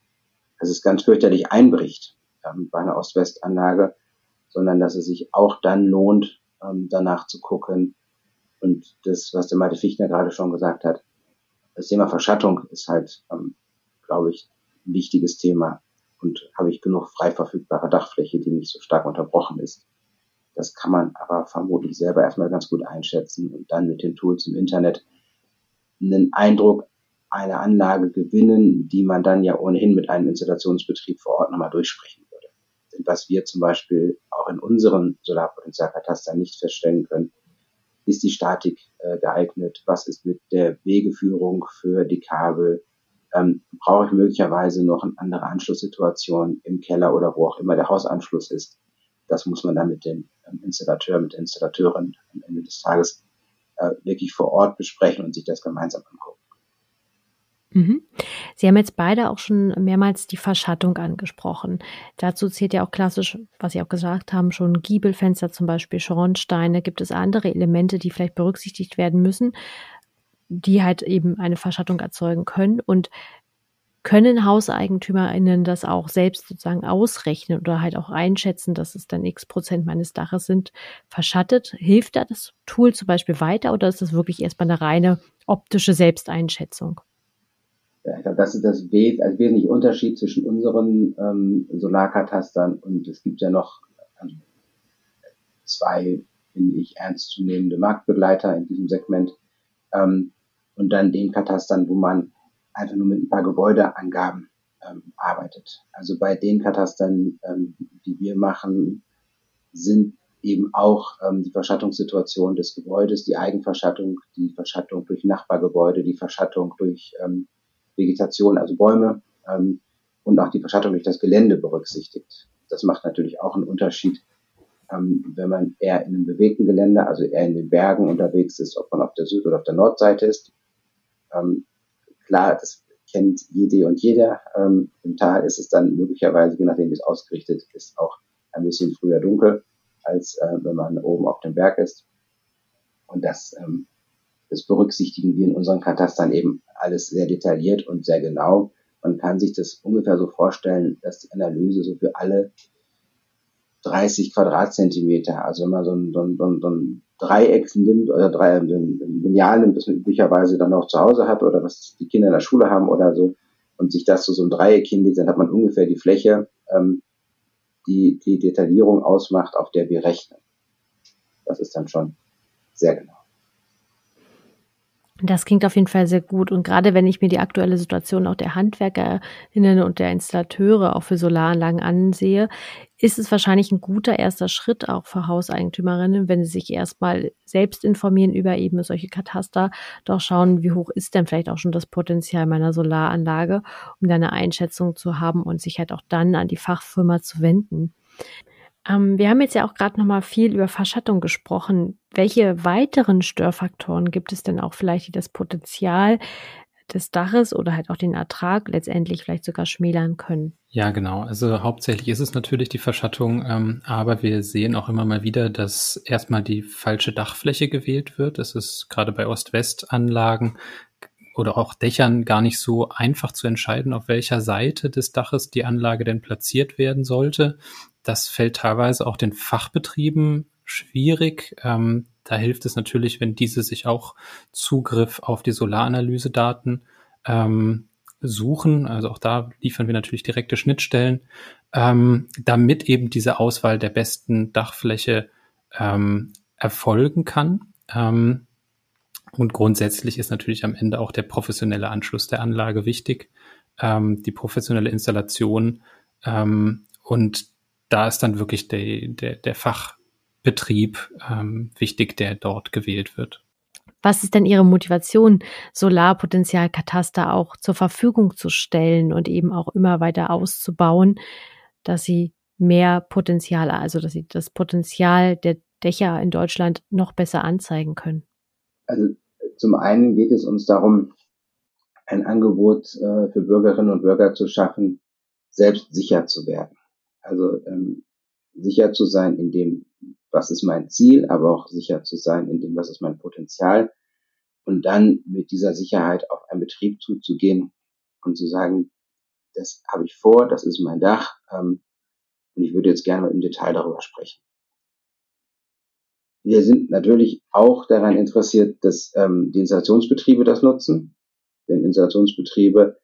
dass 0.59 0.69
es 0.69 0.83
ganz 0.83 1.03
fürchterlich 1.03 1.51
einbricht 1.51 2.15
ähm, 2.45 2.69
bei 2.71 2.79
einer 2.79 2.95
Ost-West-Anlage, 2.95 3.95
sondern 4.51 4.79
dass 4.79 4.95
es 4.95 5.05
sich 5.05 5.29
auch 5.33 5.61
dann 5.61 5.85
lohnt, 5.85 6.41
ähm, 6.63 6.87
danach 6.89 7.27
zu 7.27 7.39
gucken. 7.39 7.95
Und 8.59 8.95
das, 9.05 9.31
was 9.33 9.47
der 9.47 9.57
Malte 9.57 9.75
Fichtner 9.75 10.07
gerade 10.07 10.31
schon 10.31 10.51
gesagt 10.51 10.83
hat, 10.83 11.03
das 11.73 11.87
Thema 11.87 12.07
Verschattung 12.07 12.67
ist 12.69 12.87
halt, 12.87 13.23
ähm, 13.31 13.55
glaube 14.05 14.29
ich, 14.29 14.49
ein 14.85 14.93
wichtiges 14.93 15.37
Thema. 15.37 15.81
Und 16.19 16.51
habe 16.55 16.69
ich 16.69 16.81
genug 16.81 17.09
frei 17.09 17.31
verfügbare 17.31 17.89
Dachfläche, 17.89 18.39
die 18.39 18.51
nicht 18.51 18.71
so 18.71 18.79
stark 18.79 19.07
unterbrochen 19.07 19.59
ist. 19.59 19.87
Das 20.53 20.75
kann 20.75 20.91
man 20.91 21.13
aber 21.15 21.47
vermutlich 21.47 21.97
selber 21.97 22.21
erstmal 22.21 22.49
ganz 22.49 22.69
gut 22.69 22.85
einschätzen 22.85 23.51
und 23.51 23.71
dann 23.71 23.87
mit 23.87 24.03
den 24.03 24.15
Tools 24.15 24.45
im 24.45 24.55
Internet 24.55 25.03
einen 25.99 26.31
Eindruck 26.33 26.87
einer 27.29 27.61
Anlage 27.61 28.11
gewinnen, 28.11 28.89
die 28.89 29.03
man 29.03 29.23
dann 29.23 29.43
ja 29.43 29.57
ohnehin 29.57 29.95
mit 29.95 30.09
einem 30.09 30.27
Installationsbetrieb 30.27 31.19
vor 31.19 31.39
Ort 31.39 31.51
nochmal 31.51 31.69
durchsprechen 31.69 32.25
was 33.05 33.29
wir 33.29 33.45
zum 33.45 33.61
Beispiel 33.61 34.19
auch 34.29 34.47
in 34.49 34.59
unseren 34.59 35.17
Solarpotenzialkatastern 35.21 36.37
nicht 36.37 36.59
feststellen 36.59 37.03
können, 37.07 37.31
ist 38.05 38.23
die 38.23 38.29
Statik 38.29 38.79
äh, 38.99 39.19
geeignet? 39.19 39.83
Was 39.85 40.07
ist 40.07 40.25
mit 40.25 40.41
der 40.51 40.77
Wegeführung 40.83 41.65
für 41.79 42.05
die 42.05 42.19
Kabel? 42.19 42.83
Ähm, 43.33 43.63
brauche 43.79 44.07
ich 44.07 44.11
möglicherweise 44.11 44.85
noch 44.85 45.03
eine 45.03 45.13
andere 45.17 45.43
Anschlusssituation 45.43 46.59
im 46.63 46.79
Keller 46.79 47.15
oder 47.15 47.33
wo 47.35 47.47
auch 47.47 47.59
immer 47.59 47.75
der 47.75 47.89
Hausanschluss 47.89 48.51
ist? 48.51 48.79
Das 49.27 49.45
muss 49.45 49.63
man 49.63 49.75
dann 49.75 49.87
mit 49.87 50.03
dem 50.03 50.29
ähm, 50.47 50.61
Installateur, 50.63 51.19
mit 51.19 51.33
der 51.33 51.39
Installateurin 51.39 52.13
am 52.33 52.43
Ende 52.47 52.63
des 52.63 52.81
Tages 52.81 53.23
äh, 53.77 53.91
wirklich 54.03 54.33
vor 54.33 54.51
Ort 54.51 54.77
besprechen 54.77 55.23
und 55.23 55.33
sich 55.33 55.45
das 55.45 55.61
gemeinsam 55.61 56.03
angucken. 56.11 56.41
Mhm. 57.73 58.03
Sie 58.61 58.67
haben 58.67 58.77
jetzt 58.77 58.95
beide 58.95 59.31
auch 59.31 59.39
schon 59.39 59.69
mehrmals 59.69 60.27
die 60.27 60.37
Verschattung 60.37 60.95
angesprochen. 60.99 61.79
Dazu 62.17 62.47
zählt 62.47 62.75
ja 62.75 62.85
auch 62.85 62.91
klassisch, 62.91 63.39
was 63.57 63.71
Sie 63.71 63.81
auch 63.81 63.89
gesagt 63.89 64.33
haben, 64.33 64.51
schon 64.51 64.83
Giebelfenster, 64.83 65.51
zum 65.51 65.65
Beispiel 65.65 65.99
Schornsteine. 65.99 66.83
Gibt 66.83 67.01
es 67.01 67.11
andere 67.11 67.47
Elemente, 67.55 67.97
die 67.97 68.11
vielleicht 68.11 68.35
berücksichtigt 68.35 68.99
werden 68.99 69.19
müssen, 69.23 69.53
die 70.49 70.83
halt 70.83 71.01
eben 71.01 71.39
eine 71.39 71.57
Verschattung 71.57 72.01
erzeugen 72.01 72.45
können? 72.45 72.81
Und 72.81 73.09
können 74.03 74.45
HauseigentümerInnen 74.45 75.63
das 75.63 75.83
auch 75.83 76.07
selbst 76.07 76.47
sozusagen 76.47 76.85
ausrechnen 76.85 77.61
oder 77.61 77.81
halt 77.81 77.97
auch 77.97 78.11
einschätzen, 78.11 78.75
dass 78.75 78.93
es 78.93 79.07
dann 79.07 79.25
x 79.25 79.47
Prozent 79.47 79.87
meines 79.87 80.13
Daches 80.13 80.45
sind 80.45 80.71
verschattet? 81.07 81.73
Hilft 81.79 82.15
da 82.15 82.25
das 82.25 82.53
Tool 82.67 82.93
zum 82.93 83.07
Beispiel 83.07 83.39
weiter 83.39 83.73
oder 83.73 83.87
ist 83.87 84.03
das 84.03 84.13
wirklich 84.13 84.39
erstmal 84.43 84.69
eine 84.69 84.81
reine 84.81 85.19
optische 85.47 85.95
Selbsteinschätzung? 85.95 87.01
Ja, 88.03 88.17
ich 88.17 88.23
glaube, 88.23 88.37
das 88.37 88.55
ist 88.55 88.63
das 88.63 88.77
also 88.77 88.89
wesentliche 88.89 89.69
Unterschied 89.69 90.17
zwischen 90.17 90.45
unseren 90.47 91.15
ähm, 91.19 91.67
Solarkatastern 91.71 92.75
und 92.79 93.07
es 93.07 93.21
gibt 93.21 93.41
ja 93.41 93.49
noch 93.49 93.81
also 94.15 94.35
zwei, 95.65 96.23
finde 96.53 96.75
ich, 96.77 96.95
ernstzunehmende 96.97 97.77
Marktbegleiter 97.77 98.57
in 98.57 98.67
diesem 98.67 98.87
Segment. 98.87 99.31
Ähm, 99.93 100.33
und 100.75 100.89
dann 100.89 101.11
den 101.11 101.31
Katastern, 101.31 101.87
wo 101.87 101.95
man 101.95 102.31
einfach 102.73 102.95
nur 102.95 103.05
mit 103.05 103.21
ein 103.21 103.29
paar 103.29 103.43
Gebäudeangaben 103.43 104.49
ähm, 104.89 105.13
arbeitet. 105.17 105.83
Also 105.91 106.17
bei 106.17 106.35
den 106.35 106.61
Katastern, 106.61 107.39
ähm, 107.43 107.75
die 108.05 108.19
wir 108.19 108.35
machen, 108.35 109.03
sind 109.73 110.17
eben 110.41 110.69
auch 110.73 111.17
ähm, 111.27 111.43
die 111.43 111.51
Verschattungssituation 111.51 112.55
des 112.55 112.73
Gebäudes, 112.73 113.25
die 113.25 113.37
Eigenverschattung, 113.37 114.19
die 114.35 114.53
Verschattung 114.53 115.05
durch 115.05 115.23
Nachbargebäude, 115.23 116.03
die 116.03 116.17
Verschattung 116.17 116.73
durch 116.79 117.13
ähm, 117.23 117.47
Vegetation, 117.95 118.57
also 118.57 118.75
Bäume 118.75 119.21
ähm, 119.47 119.81
und 120.23 120.39
auch 120.39 120.49
die 120.49 120.59
Verschattung 120.59 120.91
durch 120.93 121.03
das 121.03 121.19
Gelände 121.19 121.57
berücksichtigt. 121.57 122.47
Das 122.69 122.83
macht 122.83 123.03
natürlich 123.03 123.41
auch 123.41 123.55
einen 123.55 123.65
Unterschied, 123.65 124.21
ähm, 124.91 125.33
wenn 125.35 125.49
man 125.49 125.75
eher 125.79 126.05
in 126.05 126.15
einem 126.15 126.25
bewegten 126.25 126.65
Gelände, 126.65 127.05
also 127.05 127.23
eher 127.23 127.45
in 127.45 127.55
den 127.55 127.69
Bergen 127.69 128.09
unterwegs 128.09 128.59
ist, 128.59 128.77
ob 128.77 128.91
man 128.91 129.01
auf 129.01 129.13
der 129.15 129.25
Süd- 129.25 129.45
oder 129.45 129.57
auf 129.57 129.63
der 129.63 129.75
Nordseite 129.75 130.25
ist. 130.25 130.51
Ähm, 131.33 131.65
klar, 132.25 132.57
das 132.59 132.83
kennt 133.11 133.41
jede 133.49 133.87
und 133.87 134.01
jeder. 134.01 134.41
Ähm, 134.55 134.91
Im 135.03 135.17
Tal 135.17 135.45
ist 135.45 135.59
es 135.59 135.69
dann 135.69 135.95
möglicherweise, 135.95 136.57
je 136.57 136.65
nachdem 136.65 136.89
wie 136.89 136.93
es 136.93 137.03
ausgerichtet 137.03 137.63
ist, 137.73 137.97
auch 137.97 138.19
ein 138.53 138.63
bisschen 138.63 138.93
früher 138.93 139.19
dunkel, 139.19 139.63
als 140.03 140.37
äh, 140.37 140.57
wenn 140.61 140.75
man 140.75 140.97
oben 140.97 141.27
auf 141.27 141.39
dem 141.41 141.53
Berg 141.53 141.77
ist. 141.77 142.05
Und 143.07 143.23
das 143.23 143.55
ähm, 143.57 143.87
das 144.51 144.67
berücksichtigen 144.67 145.37
wir 145.37 145.47
in 145.47 145.55
unseren 145.55 145.79
Katastern 145.79 146.33
eben 146.33 146.61
alles 146.75 147.07
sehr 147.07 147.25
detailliert 147.25 147.87
und 147.87 148.05
sehr 148.05 148.19
genau. 148.19 148.73
Man 149.01 149.17
kann 149.17 149.39
sich 149.39 149.53
das 149.53 149.79
ungefähr 149.81 150.17
so 150.17 150.27
vorstellen, 150.27 150.99
dass 151.01 151.19
die 151.19 151.31
Analyse 151.31 151.83
so 151.83 151.95
für 151.95 152.13
alle 152.15 152.51
30 153.83 154.33
Quadratzentimeter, 154.33 155.43
also 155.43 155.63
wenn 155.63 155.71
man 155.71 155.85
so 155.85 155.95
ein, 155.95 156.11
so 156.13 156.21
ein, 156.21 156.59
so 156.61 156.69
ein 156.69 157.01
Dreieck 157.17 157.73
nimmt 157.75 158.09
oder 158.11 158.29
drei, 158.29 158.57
ein 158.57 158.67
Lineal 159.23 159.61
nimmt, 159.61 159.77
das 159.77 159.87
man 159.87 159.95
üblicherweise 159.95 160.57
dann 160.57 160.73
auch 160.73 160.87
zu 160.87 160.99
Hause 160.99 161.27
hat 161.27 161.41
oder 161.43 161.63
was 161.63 161.95
die 161.99 162.07
Kinder 162.07 162.27
in 162.27 162.33
der 162.33 162.41
Schule 162.41 162.69
haben 162.69 162.89
oder 162.89 163.15
so, 163.15 163.35
und 163.77 163.91
sich 163.91 164.03
das 164.03 164.25
zu 164.25 164.33
so, 164.33 164.43
so 164.43 164.47
ein 164.47 164.49
Dreieck 164.51 164.85
hinlegt, 164.85 165.17
dann 165.17 165.27
hat 165.27 165.37
man 165.37 165.49
ungefähr 165.49 165.87
die 165.87 165.97
Fläche, 165.97 166.49
ähm, 166.69 167.01
die 167.87 168.19
die 168.23 168.37
Detaillierung 168.37 169.01
ausmacht, 169.01 169.55
auf 169.55 169.71
der 169.71 169.89
wir 169.89 170.03
rechnen. 170.03 170.39
Das 171.45 171.59
ist 171.59 171.75
dann 171.75 171.87
schon 171.87 172.15
sehr 172.73 172.95
genau. 172.95 173.20
Das 175.23 175.45
klingt 175.45 175.63
auf 175.65 175.75
jeden 175.75 175.87
Fall 175.87 176.07
sehr 176.07 176.21
gut. 176.21 176.51
Und 176.51 176.63
gerade 176.63 176.93
wenn 176.93 177.05
ich 177.05 177.21
mir 177.21 177.27
die 177.27 177.39
aktuelle 177.39 177.77
Situation 177.77 178.25
auch 178.25 178.35
der 178.35 178.55
HandwerkerInnen 178.55 179.83
und 179.83 179.99
der 179.99 180.11
Installateure 180.11 180.95
auch 180.95 181.03
für 181.03 181.17
Solaranlagen 181.17 181.79
ansehe, 181.79 182.49
ist 182.97 183.19
es 183.19 183.31
wahrscheinlich 183.31 183.71
ein 183.71 183.81
guter 183.81 184.17
erster 184.17 184.47
Schritt 184.47 184.89
auch 184.89 185.05
für 185.05 185.27
Hauseigentümerinnen, 185.27 186.27
wenn 186.27 186.43
sie 186.43 186.51
sich 186.51 186.71
erstmal 186.71 187.31
selbst 187.45 187.83
informieren 187.83 188.33
über 188.33 188.57
eben 188.57 188.81
solche 188.83 189.07
Kataster, 189.07 189.69
doch 190.05 190.21
schauen, 190.21 190.63
wie 190.63 190.71
hoch 190.71 190.89
ist 190.89 191.13
denn 191.13 191.27
vielleicht 191.27 191.49
auch 191.49 191.57
schon 191.57 191.71
das 191.71 191.85
Potenzial 191.85 192.45
meiner 192.47 192.73
Solaranlage, 192.73 193.61
um 194.01 194.07
da 194.07 194.15
eine 194.15 194.31
Einschätzung 194.31 194.95
zu 194.95 195.19
haben 195.19 195.43
und 195.43 195.61
sich 195.61 195.77
halt 195.77 195.91
auch 195.91 196.01
dann 196.09 196.35
an 196.35 196.47
die 196.47 196.57
Fachfirma 196.57 197.21
zu 197.21 197.41
wenden. 197.41 197.93
Ähm, 198.87 199.17
wir 199.17 199.29
haben 199.29 199.41
jetzt 199.41 199.55
ja 199.55 199.65
auch 199.65 199.73
gerade 199.73 199.99
noch 199.99 200.05
mal 200.05 200.21
viel 200.21 200.53
über 200.53 200.67
Verschattung 200.67 201.19
gesprochen. 201.19 201.99
Welche 202.13 202.63
weiteren 202.63 203.21
Störfaktoren 203.21 204.11
gibt 204.11 204.33
es 204.33 204.43
denn 204.43 204.59
auch 204.59 204.73
vielleicht, 204.73 205.07
die 205.07 205.11
das 205.11 205.29
Potenzial 205.29 206.19
des 206.93 207.11
Daches 207.11 207.55
oder 207.55 207.75
halt 207.75 207.89
auch 207.89 207.97
den 207.97 208.13
Ertrag 208.13 208.67
letztendlich 208.67 209.23
vielleicht 209.23 209.45
sogar 209.45 209.65
schmälern 209.65 210.17
können? 210.17 210.57
Ja, 210.67 210.91
genau. 210.91 211.21
Also 211.21 211.61
hauptsächlich 211.61 212.09
ist 212.09 212.19
es 212.19 212.33
natürlich 212.33 212.69
die 212.69 212.77
Verschattung, 212.77 213.45
ähm, 213.45 213.81
aber 213.85 214.23
wir 214.23 214.43
sehen 214.43 214.75
auch 214.75 214.89
immer 214.89 215.05
mal 215.05 215.23
wieder, 215.23 215.49
dass 215.49 215.97
erstmal 215.97 216.43
die 216.43 216.61
falsche 216.61 217.13
Dachfläche 217.13 217.69
gewählt 217.69 218.17
wird. 218.17 218.39
Es 218.39 218.55
ist 218.55 218.87
gerade 218.89 219.11
bei 219.11 219.27
Ost-West-Anlagen 219.27 220.57
oder 221.35 221.57
auch 221.57 221.73
Dächern 221.73 222.25
gar 222.25 222.41
nicht 222.41 222.59
so 222.59 222.89
einfach 222.89 223.31
zu 223.31 223.47
entscheiden, 223.47 223.93
auf 223.93 224.07
welcher 224.07 224.41
Seite 224.41 224.89
des 224.89 225.11
Daches 225.11 225.49
die 225.49 225.65
Anlage 225.65 226.03
denn 226.03 226.21
platziert 226.21 226.77
werden 226.77 227.03
sollte. 227.03 227.57
Das 228.03 228.27
fällt 228.27 228.57
teilweise 228.57 229.05
auch 229.05 229.17
den 229.17 229.33
Fachbetrieben 229.33 230.45
schwierig. 230.63 231.55
Ähm, 231.63 232.07
da 232.23 232.35
hilft 232.35 232.65
es 232.65 232.75
natürlich, 232.75 233.19
wenn 233.19 233.35
diese 233.35 233.63
sich 233.63 233.85
auch 233.85 234.15
Zugriff 234.51 235.19
auf 235.19 235.43
die 235.43 235.51
Solaranalyse-Daten 235.51 236.83
ähm, 237.25 237.87
suchen. 238.21 238.87
Also 238.87 239.09
auch 239.09 239.17
da 239.17 239.49
liefern 239.59 239.87
wir 239.87 239.93
natürlich 239.93 240.23
direkte 240.23 240.57
Schnittstellen, 240.57 241.21
ähm, 241.73 242.27
damit 242.43 242.83
eben 242.83 243.09
diese 243.09 243.39
Auswahl 243.39 243.79
der 243.79 243.89
besten 243.89 244.53
Dachfläche 244.53 245.29
ähm, 245.77 246.33
erfolgen 246.57 247.25
kann. 247.25 247.73
Ähm, 247.93 248.47
und 249.31 249.53
grundsätzlich 249.53 250.19
ist 250.19 250.29
natürlich 250.29 250.65
am 250.65 250.75
Ende 250.75 250.99
auch 250.99 251.11
der 251.11 251.23
professionelle 251.23 251.89
Anschluss 251.89 252.27
der 252.27 252.41
Anlage 252.41 252.85
wichtig, 252.85 253.29
ähm, 253.79 254.21
die 254.23 254.31
professionelle 254.31 254.89
Installation. 254.89 255.83
Ähm, 256.23 256.85
und 257.03 257.47
da 257.91 258.07
ist 258.07 258.19
dann 258.19 258.39
wirklich 258.39 258.67
der, 258.67 259.07
der, 259.09 259.35
der 259.35 259.55
Fachbetrieb 259.55 260.97
ähm, 261.29 261.71
wichtig, 261.77 262.17
der 262.17 262.35
dort 262.35 262.71
gewählt 262.71 263.17
wird. 263.17 263.43
Was 264.01 264.23
ist 264.23 264.33
denn 264.33 264.45
Ihre 264.45 264.65
Motivation, 264.65 265.39
Solarpotenzialkataster 265.73 267.33
auch 267.33 267.55
zur 267.57 267.75
Verfügung 267.75 268.35
zu 268.35 268.49
stellen 268.49 269.13
und 269.13 269.27
eben 269.27 269.51
auch 269.51 269.67
immer 269.75 269.99
weiter 269.99 270.31
auszubauen, 270.31 271.19
dass 271.83 272.03
sie 272.03 272.33
mehr 272.57 273.01
Potenzial, 273.01 273.69
also 273.69 273.99
dass 273.99 274.13
sie 274.13 274.25
das 274.27 274.49
Potenzial 274.49 275.35
der 275.35 275.57
Dächer 275.83 276.19
in 276.21 276.31
Deutschland 276.31 276.83
noch 276.89 277.11
besser 277.11 277.43
anzeigen 277.43 277.95
können? 277.95 278.23
Also 278.87 279.15
zum 279.57 279.75
einen 279.75 280.15
geht 280.15 280.31
es 280.31 280.45
uns 280.45 280.65
darum, 280.65 281.13
ein 282.05 282.25
Angebot 282.25 282.95
äh, 282.95 283.31
für 283.31 283.41
Bürgerinnen 283.41 283.91
und 283.91 284.01
Bürger 284.01 284.33
zu 284.33 284.47
schaffen, 284.47 284.99
selbst 285.49 285.93
sicher 285.93 286.25
zu 286.25 286.45
werden. 286.47 286.75
Also 287.21 287.63
ähm, 287.65 288.03
sicher 288.53 288.93
zu 288.93 289.05
sein 289.05 289.37
in 289.37 289.51
dem, 289.51 289.85
was 290.31 290.51
ist 290.51 290.63
mein 290.63 290.89
Ziel, 290.89 291.27
aber 291.29 291.53
auch 291.53 291.67
sicher 291.67 292.03
zu 292.03 292.17
sein 292.17 292.49
in 292.49 292.61
dem, 292.61 292.75
was 292.75 292.89
ist 292.89 293.01
mein 293.01 293.17
Potenzial. 293.17 293.91
Und 294.65 294.85
dann 294.85 295.23
mit 295.25 295.51
dieser 295.51 295.73
Sicherheit 295.73 296.29
auf 296.29 296.43
einen 296.49 296.61
Betrieb 296.61 297.01
zuzugehen 297.01 297.73
und 298.23 298.37
zu 298.37 298.47
sagen, 298.47 298.91
das 299.53 299.83
habe 299.91 300.05
ich 300.05 300.15
vor, 300.15 300.47
das 300.47 300.65
ist 300.65 300.79
mein 300.81 300.99
Dach. 300.99 301.35
Ähm, 301.51 301.83
und 302.55 302.63
ich 302.63 302.73
würde 302.73 302.89
jetzt 302.89 303.03
gerne 303.03 303.29
im 303.29 303.41
Detail 303.41 303.73
darüber 303.73 304.01
sprechen. 304.01 304.41
Wir 306.43 306.63
sind 306.63 306.89
natürlich 306.89 307.43
auch 307.51 307.85
daran 307.87 308.17
interessiert, 308.17 308.83
dass 308.83 309.11
ähm, 309.15 309.51
die 309.53 309.59
Installationsbetriebe 309.59 310.43
das 310.43 310.61
nutzen. 310.61 311.15
Denn 311.67 311.83
Installationsbetriebe 311.83 312.99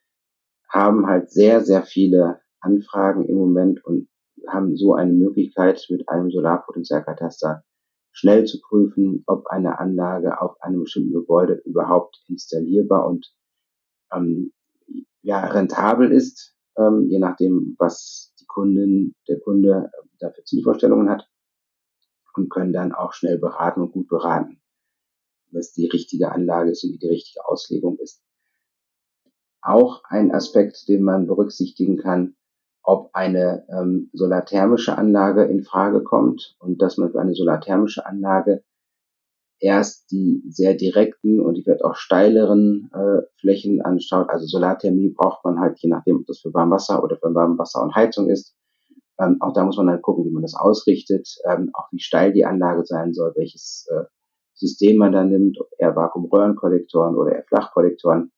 haben 0.70 1.08
halt 1.08 1.32
sehr, 1.32 1.64
sehr 1.64 1.84
viele 1.84 2.42
Anfragen 2.60 3.26
im 3.26 3.36
Moment 3.36 3.84
und 3.86 4.08
haben 4.48 4.76
so 4.76 4.93
eine 4.93 5.13
Möglichkeit, 5.13 5.86
mit 5.89 6.08
einem 6.10 6.30
Solarpotenzialkataster 6.30 7.63
schnell 8.12 8.46
zu 8.46 8.60
prüfen, 8.62 9.24
ob 9.28 9.48
eine 9.48 9.80
Anlage 9.80 10.41
auf 10.41 10.62
einem 10.62 10.82
bestimmten 10.82 11.13
Gebäude 11.13 11.62
überhaupt 11.65 12.24
installierbar 12.28 13.08
und 13.08 13.32
ähm, 14.12 14.54
ja, 15.22 15.46
rentabel 15.46 16.12
ist, 16.12 16.56
ähm, 16.78 17.08
je 17.10 17.20
nachdem, 17.20 17.76
was 17.78 18.34
die 18.39 18.46
Kundin, 18.46 19.13
der 19.28 19.39
Kunde 19.39 19.91
dafür 20.20 20.43
Zielvorstellungen 20.46 21.10
hat 21.10 21.28
und 22.36 22.50
können 22.50 22.74
dann 22.74 22.93
auch 22.93 23.13
schnell 23.13 23.38
beraten 23.38 23.82
und 23.82 23.91
gut 23.91 24.08
beraten, 24.08 24.62
was 25.52 25.74
die 25.74 25.88
richtige 25.88 26.32
Anlage 26.32 26.72
ist 26.72 26.84
und 26.84 26.93
wie 26.93 27.00
die 27.00 27.10
richtige 27.10 27.46
Auslegung 27.46 27.98
ist. 28.00 28.24
Auch 29.62 30.04
ein 30.06 30.32
Aspekt, 30.32 30.88
den 30.88 31.04
man 31.04 31.28
berücksichtigen 31.28 31.98
kann, 31.98 32.36
ob 32.88 33.10
eine 33.12 33.65
ähm, 33.69 34.10
solarthermische 34.13 34.97
Anlage 34.97 35.43
in 35.43 35.62
Frage 35.62 36.04
kommt 36.04 36.56
und 36.60 36.82
dass 36.82 36.97
man 36.97 37.12
für 37.12 37.19
eine 37.19 37.34
solarthermische 37.34 38.06
Anlage 38.06 38.63
erst 39.60 40.10
die 40.10 40.41
sehr 40.47 40.73
direkten 40.73 41.41
und 41.41 41.56
die 41.56 41.65
wird 41.65 41.84
auch 41.84 41.95
steileren 41.95 42.89
äh, 42.93 43.23
Flächen 43.41 43.82
anschaut. 43.82 44.30
Also 44.30 44.45
Solarthermie 44.45 45.10
braucht 45.10 45.43
man 45.43 45.60
halt, 45.60 45.78
je 45.80 45.89
nachdem, 45.89 46.19
ob 46.19 46.28
das 46.28 46.39
für 46.39 46.54
Warmwasser 46.54 47.04
oder 47.04 47.17
für 47.17 47.36
Warmwasser 47.36 47.84
und 47.84 47.93
Heizung 47.93 48.30
ist. 48.30 48.56
Ähm, 49.19 49.36
auch 49.41 49.52
da 49.52 49.65
muss 49.65 49.76
man 49.76 49.88
dann 49.88 50.02
gucken, 50.02 50.23
wie 50.23 50.32
man 50.32 50.43
das 50.43 50.56
ausrichtet, 50.56 51.28
ähm, 51.43 51.71
auch 51.73 51.91
wie 51.91 52.00
steil 52.00 52.32
die 52.32 52.45
Anlage 52.45 52.86
sein 52.86 53.13
soll, 53.13 53.34
welches 53.36 53.86
äh, 53.91 54.06
System 54.54 54.95
man 54.95 55.12
da 55.12 55.26
nimmt, 55.26 55.60
ob 55.60 55.67
eher 55.78 55.93
Vakuumröhrenkollektoren 55.93 57.17
oder 57.17 57.34
eher 57.34 57.45
Flachkollektoren. 57.50 58.32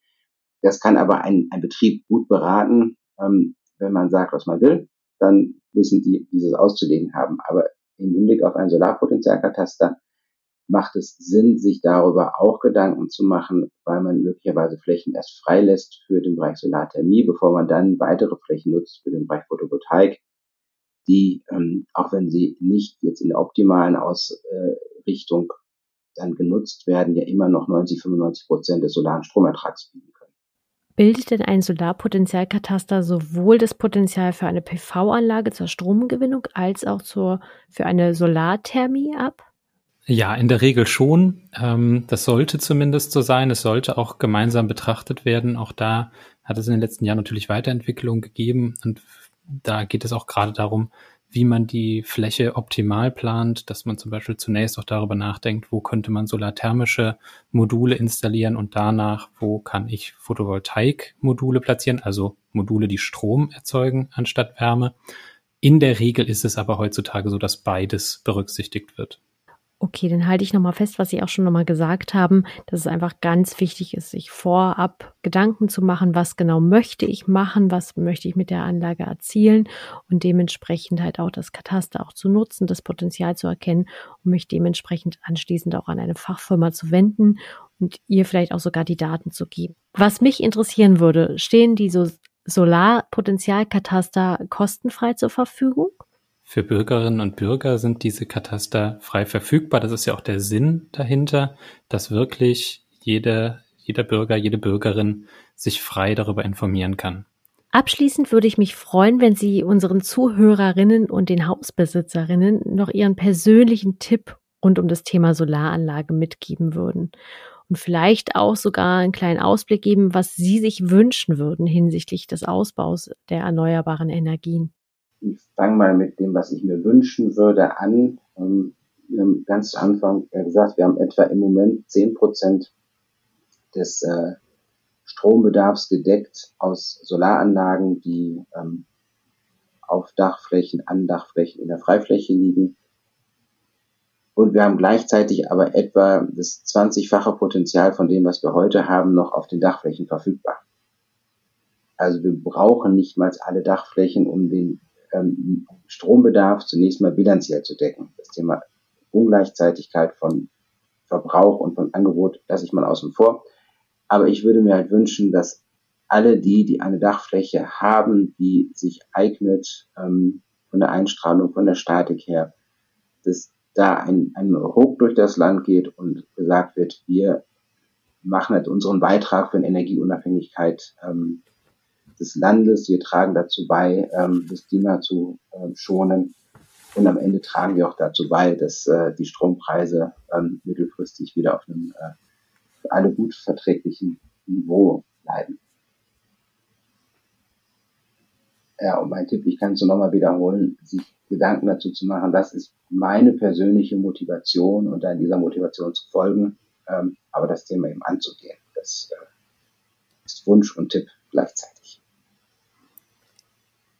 Das 0.64 0.80
kann 0.80 0.98
aber 0.98 1.22
ein, 1.22 1.50
ein 1.52 1.62
Betrieb 1.62 2.08
gut 2.08 2.28
beraten, 2.28 2.98
ähm, 3.22 3.56
wenn 3.80 3.94
man 3.94 4.10
sagt, 4.10 4.34
was 4.34 4.46
man 4.46 4.62
will, 4.62 4.88
dann 5.20 5.56
wissen 5.74 6.02
die, 6.02 6.28
wie 6.32 6.40
sie 6.40 6.48
es 6.48 6.54
auszulegen 6.54 7.14
haben. 7.14 7.38
Aber 7.48 7.66
im 7.98 8.14
Hinblick 8.14 8.44
auf 8.44 8.56
einen 8.56 8.70
Solarpotenzialkataster 8.70 9.98
macht 10.70 10.96
es 10.96 11.18
Sinn, 11.18 11.58
sich 11.58 11.82
darüber 11.82 12.34
auch 12.40 12.60
Gedanken 12.60 13.10
zu 13.10 13.26
machen, 13.26 13.72
weil 13.86 14.02
man 14.02 14.22
möglicherweise 14.22 14.78
Flächen 14.78 15.14
erst 15.16 15.42
freilässt 15.44 16.04
für 16.06 16.22
den 16.22 16.36
Bereich 16.36 16.58
Solarthermie, 16.58 17.26
bevor 17.26 17.52
man 17.52 17.68
dann 17.68 18.00
weitere 18.00 18.36
Flächen 18.46 18.74
nutzt 18.74 19.02
für 19.04 19.10
den 19.10 19.28
Bereich 19.28 19.46
Photovoltaik, 19.48 20.20
die, 21.08 21.44
ähm, 21.52 21.88
auch 21.94 22.14
wenn 22.14 22.30
sie 22.30 22.56
nicht 22.60 23.02
jetzt 23.02 23.22
in 23.22 23.30
der 23.30 23.40
optimalen 23.40 23.96
Ausrichtung 23.96 25.52
dann 26.16 26.36
genutzt 26.36 26.86
werden, 26.86 27.16
ja 27.16 27.24
immer 27.26 27.50
noch 27.50 27.68
90, 27.68 28.02
95 28.02 28.48
Prozent 28.48 28.84
des 28.84 28.94
solaren 28.94 29.24
Stromertrags 29.24 29.92
bieten. 29.92 30.12
Bildet 31.00 31.32
denn 31.32 31.42
ein 31.42 31.62
Solarpotenzialkataster 31.62 33.04
sowohl 33.04 33.58
das 33.58 33.74
Potenzial 33.74 34.34
für 34.34 34.48
eine 34.48 34.62
PV-Anlage 34.62 35.52
zur 35.52 35.70
Stromgewinnung 35.70 36.46
als 36.54 36.86
auch 36.86 37.02
zur, 37.02 37.40
für 37.70 37.86
eine 37.86 38.14
Solarthermie 38.14 39.16
ab? 39.16 39.44
Ja, 40.06 40.36
in 40.36 40.50
der 40.50 40.62
Regel 40.62 40.86
schon. 40.86 41.44
Ähm, 41.58 42.04
das 42.08 42.26
sollte 42.26 42.60
zumindest 42.60 43.14
so 43.14 43.22
sein. 43.22 43.50
Es 43.50 43.62
sollte 43.62 43.98
auch 43.98 44.18
gemeinsam 44.18 44.68
betrachtet 44.68 45.24
werden. 45.24 45.56
Auch 45.56 45.72
da 45.72 46.12
hat 46.44 46.58
es 46.58 46.68
in 46.68 46.74
den 46.74 46.82
letzten 46.82 47.06
Jahren 47.06 47.16
natürlich 47.16 47.48
Weiterentwicklungen 47.48 48.20
gegeben. 48.20 48.74
Und 48.84 49.02
da 49.46 49.86
geht 49.86 50.04
es 50.04 50.12
auch 50.12 50.28
gerade 50.28 50.52
darum, 50.52 50.92
wie 51.32 51.46
man 51.46 51.68
die 51.68 52.04
Fläche 52.04 52.56
optimal 52.56 53.12
plant, 53.12 53.70
dass 53.70 53.86
man 53.86 53.98
zum 53.98 54.10
Beispiel 54.12 54.38
zunächst 54.38 54.80
auch 54.80 54.84
darüber 54.84 55.16
nachdenkt, 55.16 55.72
wo 55.72 55.80
könnte 55.80 56.12
man 56.12 56.26
solarthermische 56.26 57.18
Module 57.52 57.96
installieren 57.96 58.56
und 58.56 58.76
danach, 58.76 59.30
wo 59.40 59.60
kann 59.60 59.88
ich 59.88 60.14
Photovoltaik-Module 60.14 61.62
platzieren, 61.62 62.00
also 62.00 62.38
Module, 62.52 62.88
die 62.88 62.98
Strom 62.98 63.52
erzeugen 63.52 64.10
anstatt 64.12 64.60
Wärme. 64.60 64.96
In 65.60 65.80
der 65.80 66.00
Regel 66.00 66.28
ist 66.28 66.46
es 66.46 66.58
aber 66.58 66.78
heutzutage 66.78 67.30
so, 67.30 67.38
dass 67.38 67.58
beides 67.58 68.22
berücksichtigt 68.24 68.98
wird. 68.98 69.22
Okay, 69.82 70.10
dann 70.10 70.28
halte 70.28 70.44
ich 70.44 70.52
nochmal 70.52 70.74
fest, 70.74 71.00
was 71.00 71.10
Sie 71.10 71.24
auch 71.24 71.30
schon 71.30 71.46
nochmal 71.46 71.64
gesagt 71.64 72.14
haben, 72.14 72.44
dass 72.66 72.82
es 72.82 72.88
einfach 72.88 73.22
ganz 73.22 73.62
wichtig 73.62 73.96
ist, 73.96 74.12
sich 74.12 74.30
vorab 74.30 75.16
Gedanken 75.22 75.70
zu 75.70 75.82
machen, 75.82 76.14
was 76.14 76.36
genau 76.36 76.60
möchte 76.60 77.06
ich 77.06 77.28
machen, 77.28 77.72
was 77.72 77.96
möchte 77.96 78.28
ich 78.28 78.36
mit 78.36 78.50
der 78.50 78.64
Anlage 78.64 79.04
erzielen 79.04 79.70
und 80.12 80.24
dementsprechend 80.24 81.02
halt 81.02 81.20
auch 81.20 81.32
das 81.32 81.54
Kataster 81.54 82.06
auch 82.06 82.12
zu 82.12 82.28
nutzen, 82.28 82.68
das 82.68 82.82
Potenzial 82.82 83.38
zu 83.38 83.48
erkennen 83.48 83.88
und 84.26 84.32
mich 84.32 84.50
dementsprechend 84.50 85.18
anschließend 85.22 85.74
auch 85.78 85.88
an 85.88 86.00
eine 86.00 86.16
Fachfirma 86.16 86.74
zu 86.74 86.92
wenden 86.92 87.40
und 87.80 88.02
ihr 88.08 88.26
vielleicht 88.26 88.52
auch 88.52 88.60
sogar 88.60 88.84
die 88.84 88.98
Daten 88.98 89.32
zu 89.32 89.48
geben. 89.48 89.76
Was 89.94 90.20
mich 90.20 90.44
interessieren 90.44 91.00
würde, 91.00 91.40
stehen 91.40 91.78
die 91.78 91.90
so 91.90 92.06
Solarpotenzialkataster 92.44 94.46
kostenfrei 94.50 95.14
zur 95.14 95.30
Verfügung? 95.30 95.92
Für 96.52 96.64
Bürgerinnen 96.64 97.22
und 97.22 97.36
Bürger 97.36 97.78
sind 97.78 98.02
diese 98.02 98.26
Kataster 98.26 98.98
frei 99.02 99.28
verfügbar. 99.28 99.80
Das 99.80 99.92
ist 99.92 100.08
ja 100.08 100.16
auch 100.16 100.20
der 100.20 100.40
Sinn 100.40 100.90
dahinter, 100.92 101.56
dass 101.90 102.10
wirklich 102.10 102.88
jeder, 103.02 103.60
jeder 103.78 104.02
Bürger, 104.02 104.36
jede 104.36 104.58
Bürgerin 104.58 105.28
sich 105.54 105.80
frei 105.80 106.16
darüber 106.16 106.44
informieren 106.44 106.98
kann. 106.98 107.28
Abschließend 107.70 108.32
würde 108.32 108.48
ich 108.48 108.58
mich 108.58 108.76
freuen, 108.76 109.22
wenn 109.22 109.36
Sie 109.36 109.64
unseren 109.64 110.02
Zuhörerinnen 110.02 111.12
und 111.12 111.30
den 111.30 111.48
Hausbesitzerinnen 111.48 112.62
noch 112.66 112.90
Ihren 112.90 113.16
persönlichen 113.16 114.00
Tipp 114.00 114.36
rund 114.66 114.80
um 114.80 114.88
das 114.88 115.04
Thema 115.04 115.36
Solaranlage 115.36 116.16
mitgeben 116.16 116.74
würden. 116.74 117.12
Und 117.70 117.78
vielleicht 117.78 118.36
auch 118.36 118.56
sogar 118.56 119.02
einen 119.02 119.12
kleinen 119.12 119.40
Ausblick 119.40 119.84
geben, 119.84 120.16
was 120.16 120.34
Sie 120.34 120.58
sich 120.58 120.90
wünschen 120.90 121.38
würden 121.38 121.68
hinsichtlich 121.68 122.26
des 122.26 122.44
Ausbaus 122.44 123.12
der 123.30 123.42
erneuerbaren 123.42 124.10
Energien. 124.10 124.74
Ich 125.22 125.40
fange 125.56 125.76
mal 125.76 125.96
mit 125.96 126.20
dem, 126.20 126.34
was 126.34 126.52
ich 126.52 126.64
mir 126.64 126.84
wünschen 126.84 127.36
würde, 127.36 127.78
an. 127.78 128.20
Ähm, 128.38 128.76
haben 129.18 129.44
ganz 129.46 129.72
zu 129.72 129.80
Anfang 129.80 130.30
gesagt, 130.32 130.78
wir 130.78 130.86
haben 130.86 131.00
etwa 131.00 131.24
im 131.24 131.40
Moment 131.40 131.90
zehn 131.90 132.14
Prozent 132.14 132.74
des 133.76 134.04
äh, 134.04 134.34
Strombedarfs 135.04 135.90
gedeckt 135.90 136.54
aus 136.60 137.00
Solaranlagen, 137.04 138.02
die 138.02 138.44
ähm, 138.56 138.86
auf 139.82 140.14
Dachflächen, 140.16 140.84
an 140.86 141.08
Dachflächen 141.08 141.62
in 141.62 141.68
der 141.68 141.80
Freifläche 141.80 142.34
liegen. 142.34 142.78
Und 144.36 144.54
wir 144.54 144.64
haben 144.64 144.78
gleichzeitig 144.78 145.52
aber 145.52 145.76
etwa 145.76 146.28
das 146.32 146.64
20-fache 146.66 147.38
Potenzial 147.38 147.94
von 147.94 148.08
dem, 148.08 148.24
was 148.24 148.44
wir 148.44 148.54
heute 148.54 148.88
haben, 148.88 149.14
noch 149.14 149.34
auf 149.34 149.48
den 149.48 149.60
Dachflächen 149.60 150.08
verfügbar. 150.08 150.60
Also 151.98 152.24
wir 152.24 152.32
brauchen 152.32 152.96
nicht 152.96 153.18
mal 153.18 153.32
alle 153.42 153.64
Dachflächen, 153.64 154.28
um 154.28 154.50
den 154.50 154.80
ähm, 155.14 155.68
Strombedarf 155.88 156.66
zunächst 156.66 157.02
mal 157.02 157.12
bilanziell 157.12 157.64
zu 157.64 157.76
decken. 157.76 158.10
Das 158.18 158.30
Thema 158.30 158.62
Ungleichzeitigkeit 159.12 160.14
von 160.16 160.50
Verbrauch 161.06 161.60
und 161.60 161.76
von 161.76 161.94
Angebot 161.94 162.42
lasse 162.48 162.66
ich 162.66 162.74
mal 162.74 162.86
außen 162.86 163.14
vor. 163.14 163.44
Aber 164.08 164.28
ich 164.28 164.44
würde 164.44 164.62
mir 164.62 164.76
halt 164.76 164.92
wünschen, 164.92 165.32
dass 165.32 165.64
alle 166.08 166.40
die, 166.40 166.66
die 166.66 166.82
eine 166.82 167.00
Dachfläche 167.00 167.68
haben, 167.68 168.36
die 168.40 168.72
sich 168.74 169.02
eignet 169.12 169.88
ähm, 169.98 170.42
von 170.70 170.80
der 170.80 170.92
Einstrahlung, 170.92 171.54
von 171.54 171.66
der 171.66 171.76
Statik 171.76 172.22
her, 172.28 172.54
dass 173.24 173.54
da 173.74 173.96
ein, 173.96 174.32
ein 174.36 174.54
Ruck 174.56 175.00
durch 175.00 175.14
das 175.14 175.38
Land 175.38 175.66
geht 175.66 175.88
und 175.98 176.26
gesagt 176.36 176.76
wird, 176.76 177.04
wir 177.06 177.44
machen 178.22 178.56
halt 178.56 178.68
unseren 178.68 179.00
Beitrag 179.00 179.52
für 179.52 179.58
eine 179.58 179.68
Energieunabhängigkeit 179.68 180.96
ähm, 181.04 181.44
des 182.20 182.36
Landes, 182.36 182.90
wir 182.90 183.00
tragen 183.00 183.34
dazu 183.34 183.66
bei, 183.68 184.10
ähm, 184.18 184.46
das 184.50 184.68
Klima 184.68 185.02
zu 185.02 185.40
äh, 185.52 185.70
schonen 185.76 186.36
und 186.96 187.08
am 187.08 187.18
Ende 187.18 187.42
tragen 187.42 187.76
wir 187.76 187.88
auch 187.88 187.96
dazu 187.96 188.28
bei, 188.28 188.56
dass 188.56 188.88
äh, 188.88 189.14
die 189.16 189.26
Strompreise 189.26 190.14
ähm, 190.36 190.62
mittelfristig 190.64 191.36
wieder 191.36 191.56
auf 191.56 191.68
einem 191.68 191.94
äh, 191.98 192.14
für 192.82 192.92
alle 192.92 193.12
gut 193.12 193.36
verträglichen 193.36 194.20
Niveau 194.46 195.04
bleiben. 195.24 195.60
Ja, 198.80 198.98
und 199.00 199.10
mein 199.10 199.28
Tipp, 199.28 199.46
ich 199.46 199.60
kann 199.60 199.74
es 199.74 199.82
nur 199.82 199.90
nochmal 199.90 200.14
wiederholen, 200.14 200.78
sich 200.84 201.02
Gedanken 201.28 201.68
dazu 201.68 201.92
zu 201.92 202.08
machen, 202.08 202.32
das 202.32 202.54
ist 202.54 202.74
meine 202.90 203.34
persönliche 203.34 203.98
Motivation 203.98 204.88
und 204.88 205.04
dann 205.04 205.20
dieser 205.20 205.38
Motivation 205.38 205.94
zu 205.94 206.10
folgen, 206.10 206.58
ähm, 206.88 207.18
aber 207.32 207.48
das 207.48 207.66
Thema 207.66 207.90
eben 207.90 208.02
anzugehen. 208.02 208.58
Das 208.76 209.12
äh, 209.12 209.26
ist 210.26 210.48
Wunsch 210.48 210.76
und 210.76 210.92
Tipp 210.92 211.08
gleichzeitig. 211.30 211.79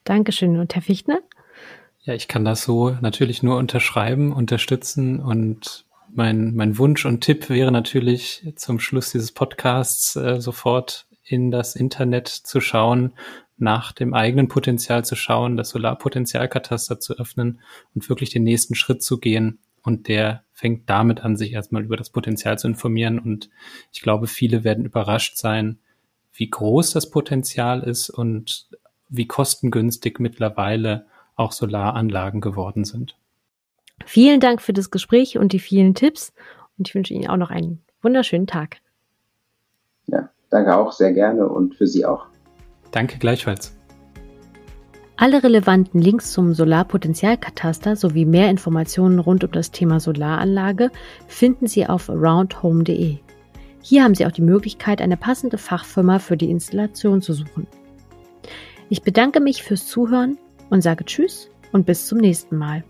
Dankeschön. 0.10 0.58
Und 0.58 0.74
Herr 0.74 0.82
Fichtner? 0.82 1.22
Ja, 2.02 2.16
ich 2.16 2.28
kann 2.28 2.44
das 2.44 2.64
so 2.64 2.98
natürlich 3.00 3.44
nur 3.44 3.58
unterschreiben, 3.58 4.34
unterstützen 4.34 5.20
und 5.20 5.86
mein, 6.12 6.56
mein 6.56 6.80
Wunsch 6.80 7.06
und 7.06 7.22
Tipp 7.22 7.48
wäre 7.48 7.72
natürlich 7.72 8.52
zum 8.56 8.80
Schluss 8.80 9.12
dieses 9.12 9.32
Podcasts 9.32 10.16
äh, 10.16 10.42
sofort 10.42 11.06
in 11.24 11.52
das 11.52 11.76
Internet 11.76 12.28
zu 12.28 12.60
schauen, 12.60 13.14
nach 13.58 13.92
dem 13.92 14.16
eigenen 14.16 14.48
Potenzial 14.48 15.06
zu 15.06 15.16
schauen, 15.16 15.58
das 15.58 15.70
Solarpotenzialkataster 15.70 17.00
zu 17.00 17.20
öffnen 17.20 17.60
und 17.94 18.10
wirklich 18.10 18.32
den 18.32 18.44
nächsten 18.44 18.74
Schritt 18.74 19.04
zu 19.04 19.20
gehen. 19.20 19.60
Und 19.84 20.08
der 20.08 20.44
fängt 20.54 20.90
damit 20.90 21.20
an, 21.20 21.38
sich 21.38 21.54
erstmal 21.54 21.84
über 21.84 21.98
das 21.98 22.10
Potenzial 22.10 22.58
zu 22.58 22.68
informieren. 22.68 23.20
Und 23.20 23.52
ich 23.92 24.02
glaube, 24.02 24.26
viele 24.26 24.64
werden 24.64 24.86
überrascht 24.86 25.38
sein, 25.38 25.78
wie 26.34 26.50
groß 26.50 26.94
das 26.94 27.12
Potenzial 27.12 27.84
ist 27.84 28.10
und 28.10 28.70
wie 29.10 29.28
kostengünstig 29.28 30.20
mittlerweile 30.20 31.06
auch 31.36 31.52
Solaranlagen 31.52 32.42
geworden 32.42 32.86
sind. 32.86 33.16
Vielen 34.06 34.40
Dank 34.40 34.62
für 34.62 34.74
das 34.74 34.92
Gespräch 34.92 35.38
und 35.38 35.54
die 35.54 35.60
vielen 35.60 35.94
Tipps 35.94 36.34
und 36.78 36.88
ich 36.88 36.96
wünsche 36.96 37.14
Ihnen 37.14 37.28
auch 37.28 37.38
noch 37.38 37.50
einen 37.50 37.82
wunderschönen 38.02 38.48
Tag. 38.48 38.78
Ja, 40.08 40.30
danke 40.50 40.76
auch 40.76 40.92
sehr 40.92 41.14
gerne 41.14 41.48
und 41.48 41.76
für 41.76 41.88
Sie 41.88 42.06
auch. 42.06 42.26
Danke 42.92 43.18
gleichfalls. 43.20 43.76
Alle 45.18 45.44
relevanten 45.44 46.02
Links 46.02 46.32
zum 46.32 46.54
Solarpotenzialkataster 46.54 47.98
sowie 47.98 48.24
mehr 48.24 48.50
Informationen 48.50 49.20
rund 49.20 49.44
um 49.44 49.52
das 49.52 49.72
Thema 49.72 50.00
Solaranlage 50.00 50.92
finden 51.28 51.68
Sie 51.68 51.86
auf 51.86 52.10
aroundhome.de. 52.10 53.18
Hier 53.82 54.04
haben 54.04 54.16
Sie 54.16 54.26
auch 54.26 54.32
die 54.32 54.42
Möglichkeit, 54.42 55.02
eine 55.02 55.18
passende 55.18 55.58
Fachfirma 55.58 56.20
für 56.20 56.38
die 56.38 56.50
Installation 56.50 57.22
zu 57.22 57.34
suchen. 57.34 57.68
Ich 58.92 59.04
bedanke 59.04 59.40
mich 59.40 59.62
fürs 59.62 59.86
Zuhören 59.86 60.40
und 60.72 60.82
sage 60.82 61.06
Tschüss 61.06 61.52
und 61.72 61.86
bis 61.86 62.08
zum 62.08 62.18
nächsten 62.18 62.58
Mal. 62.58 62.84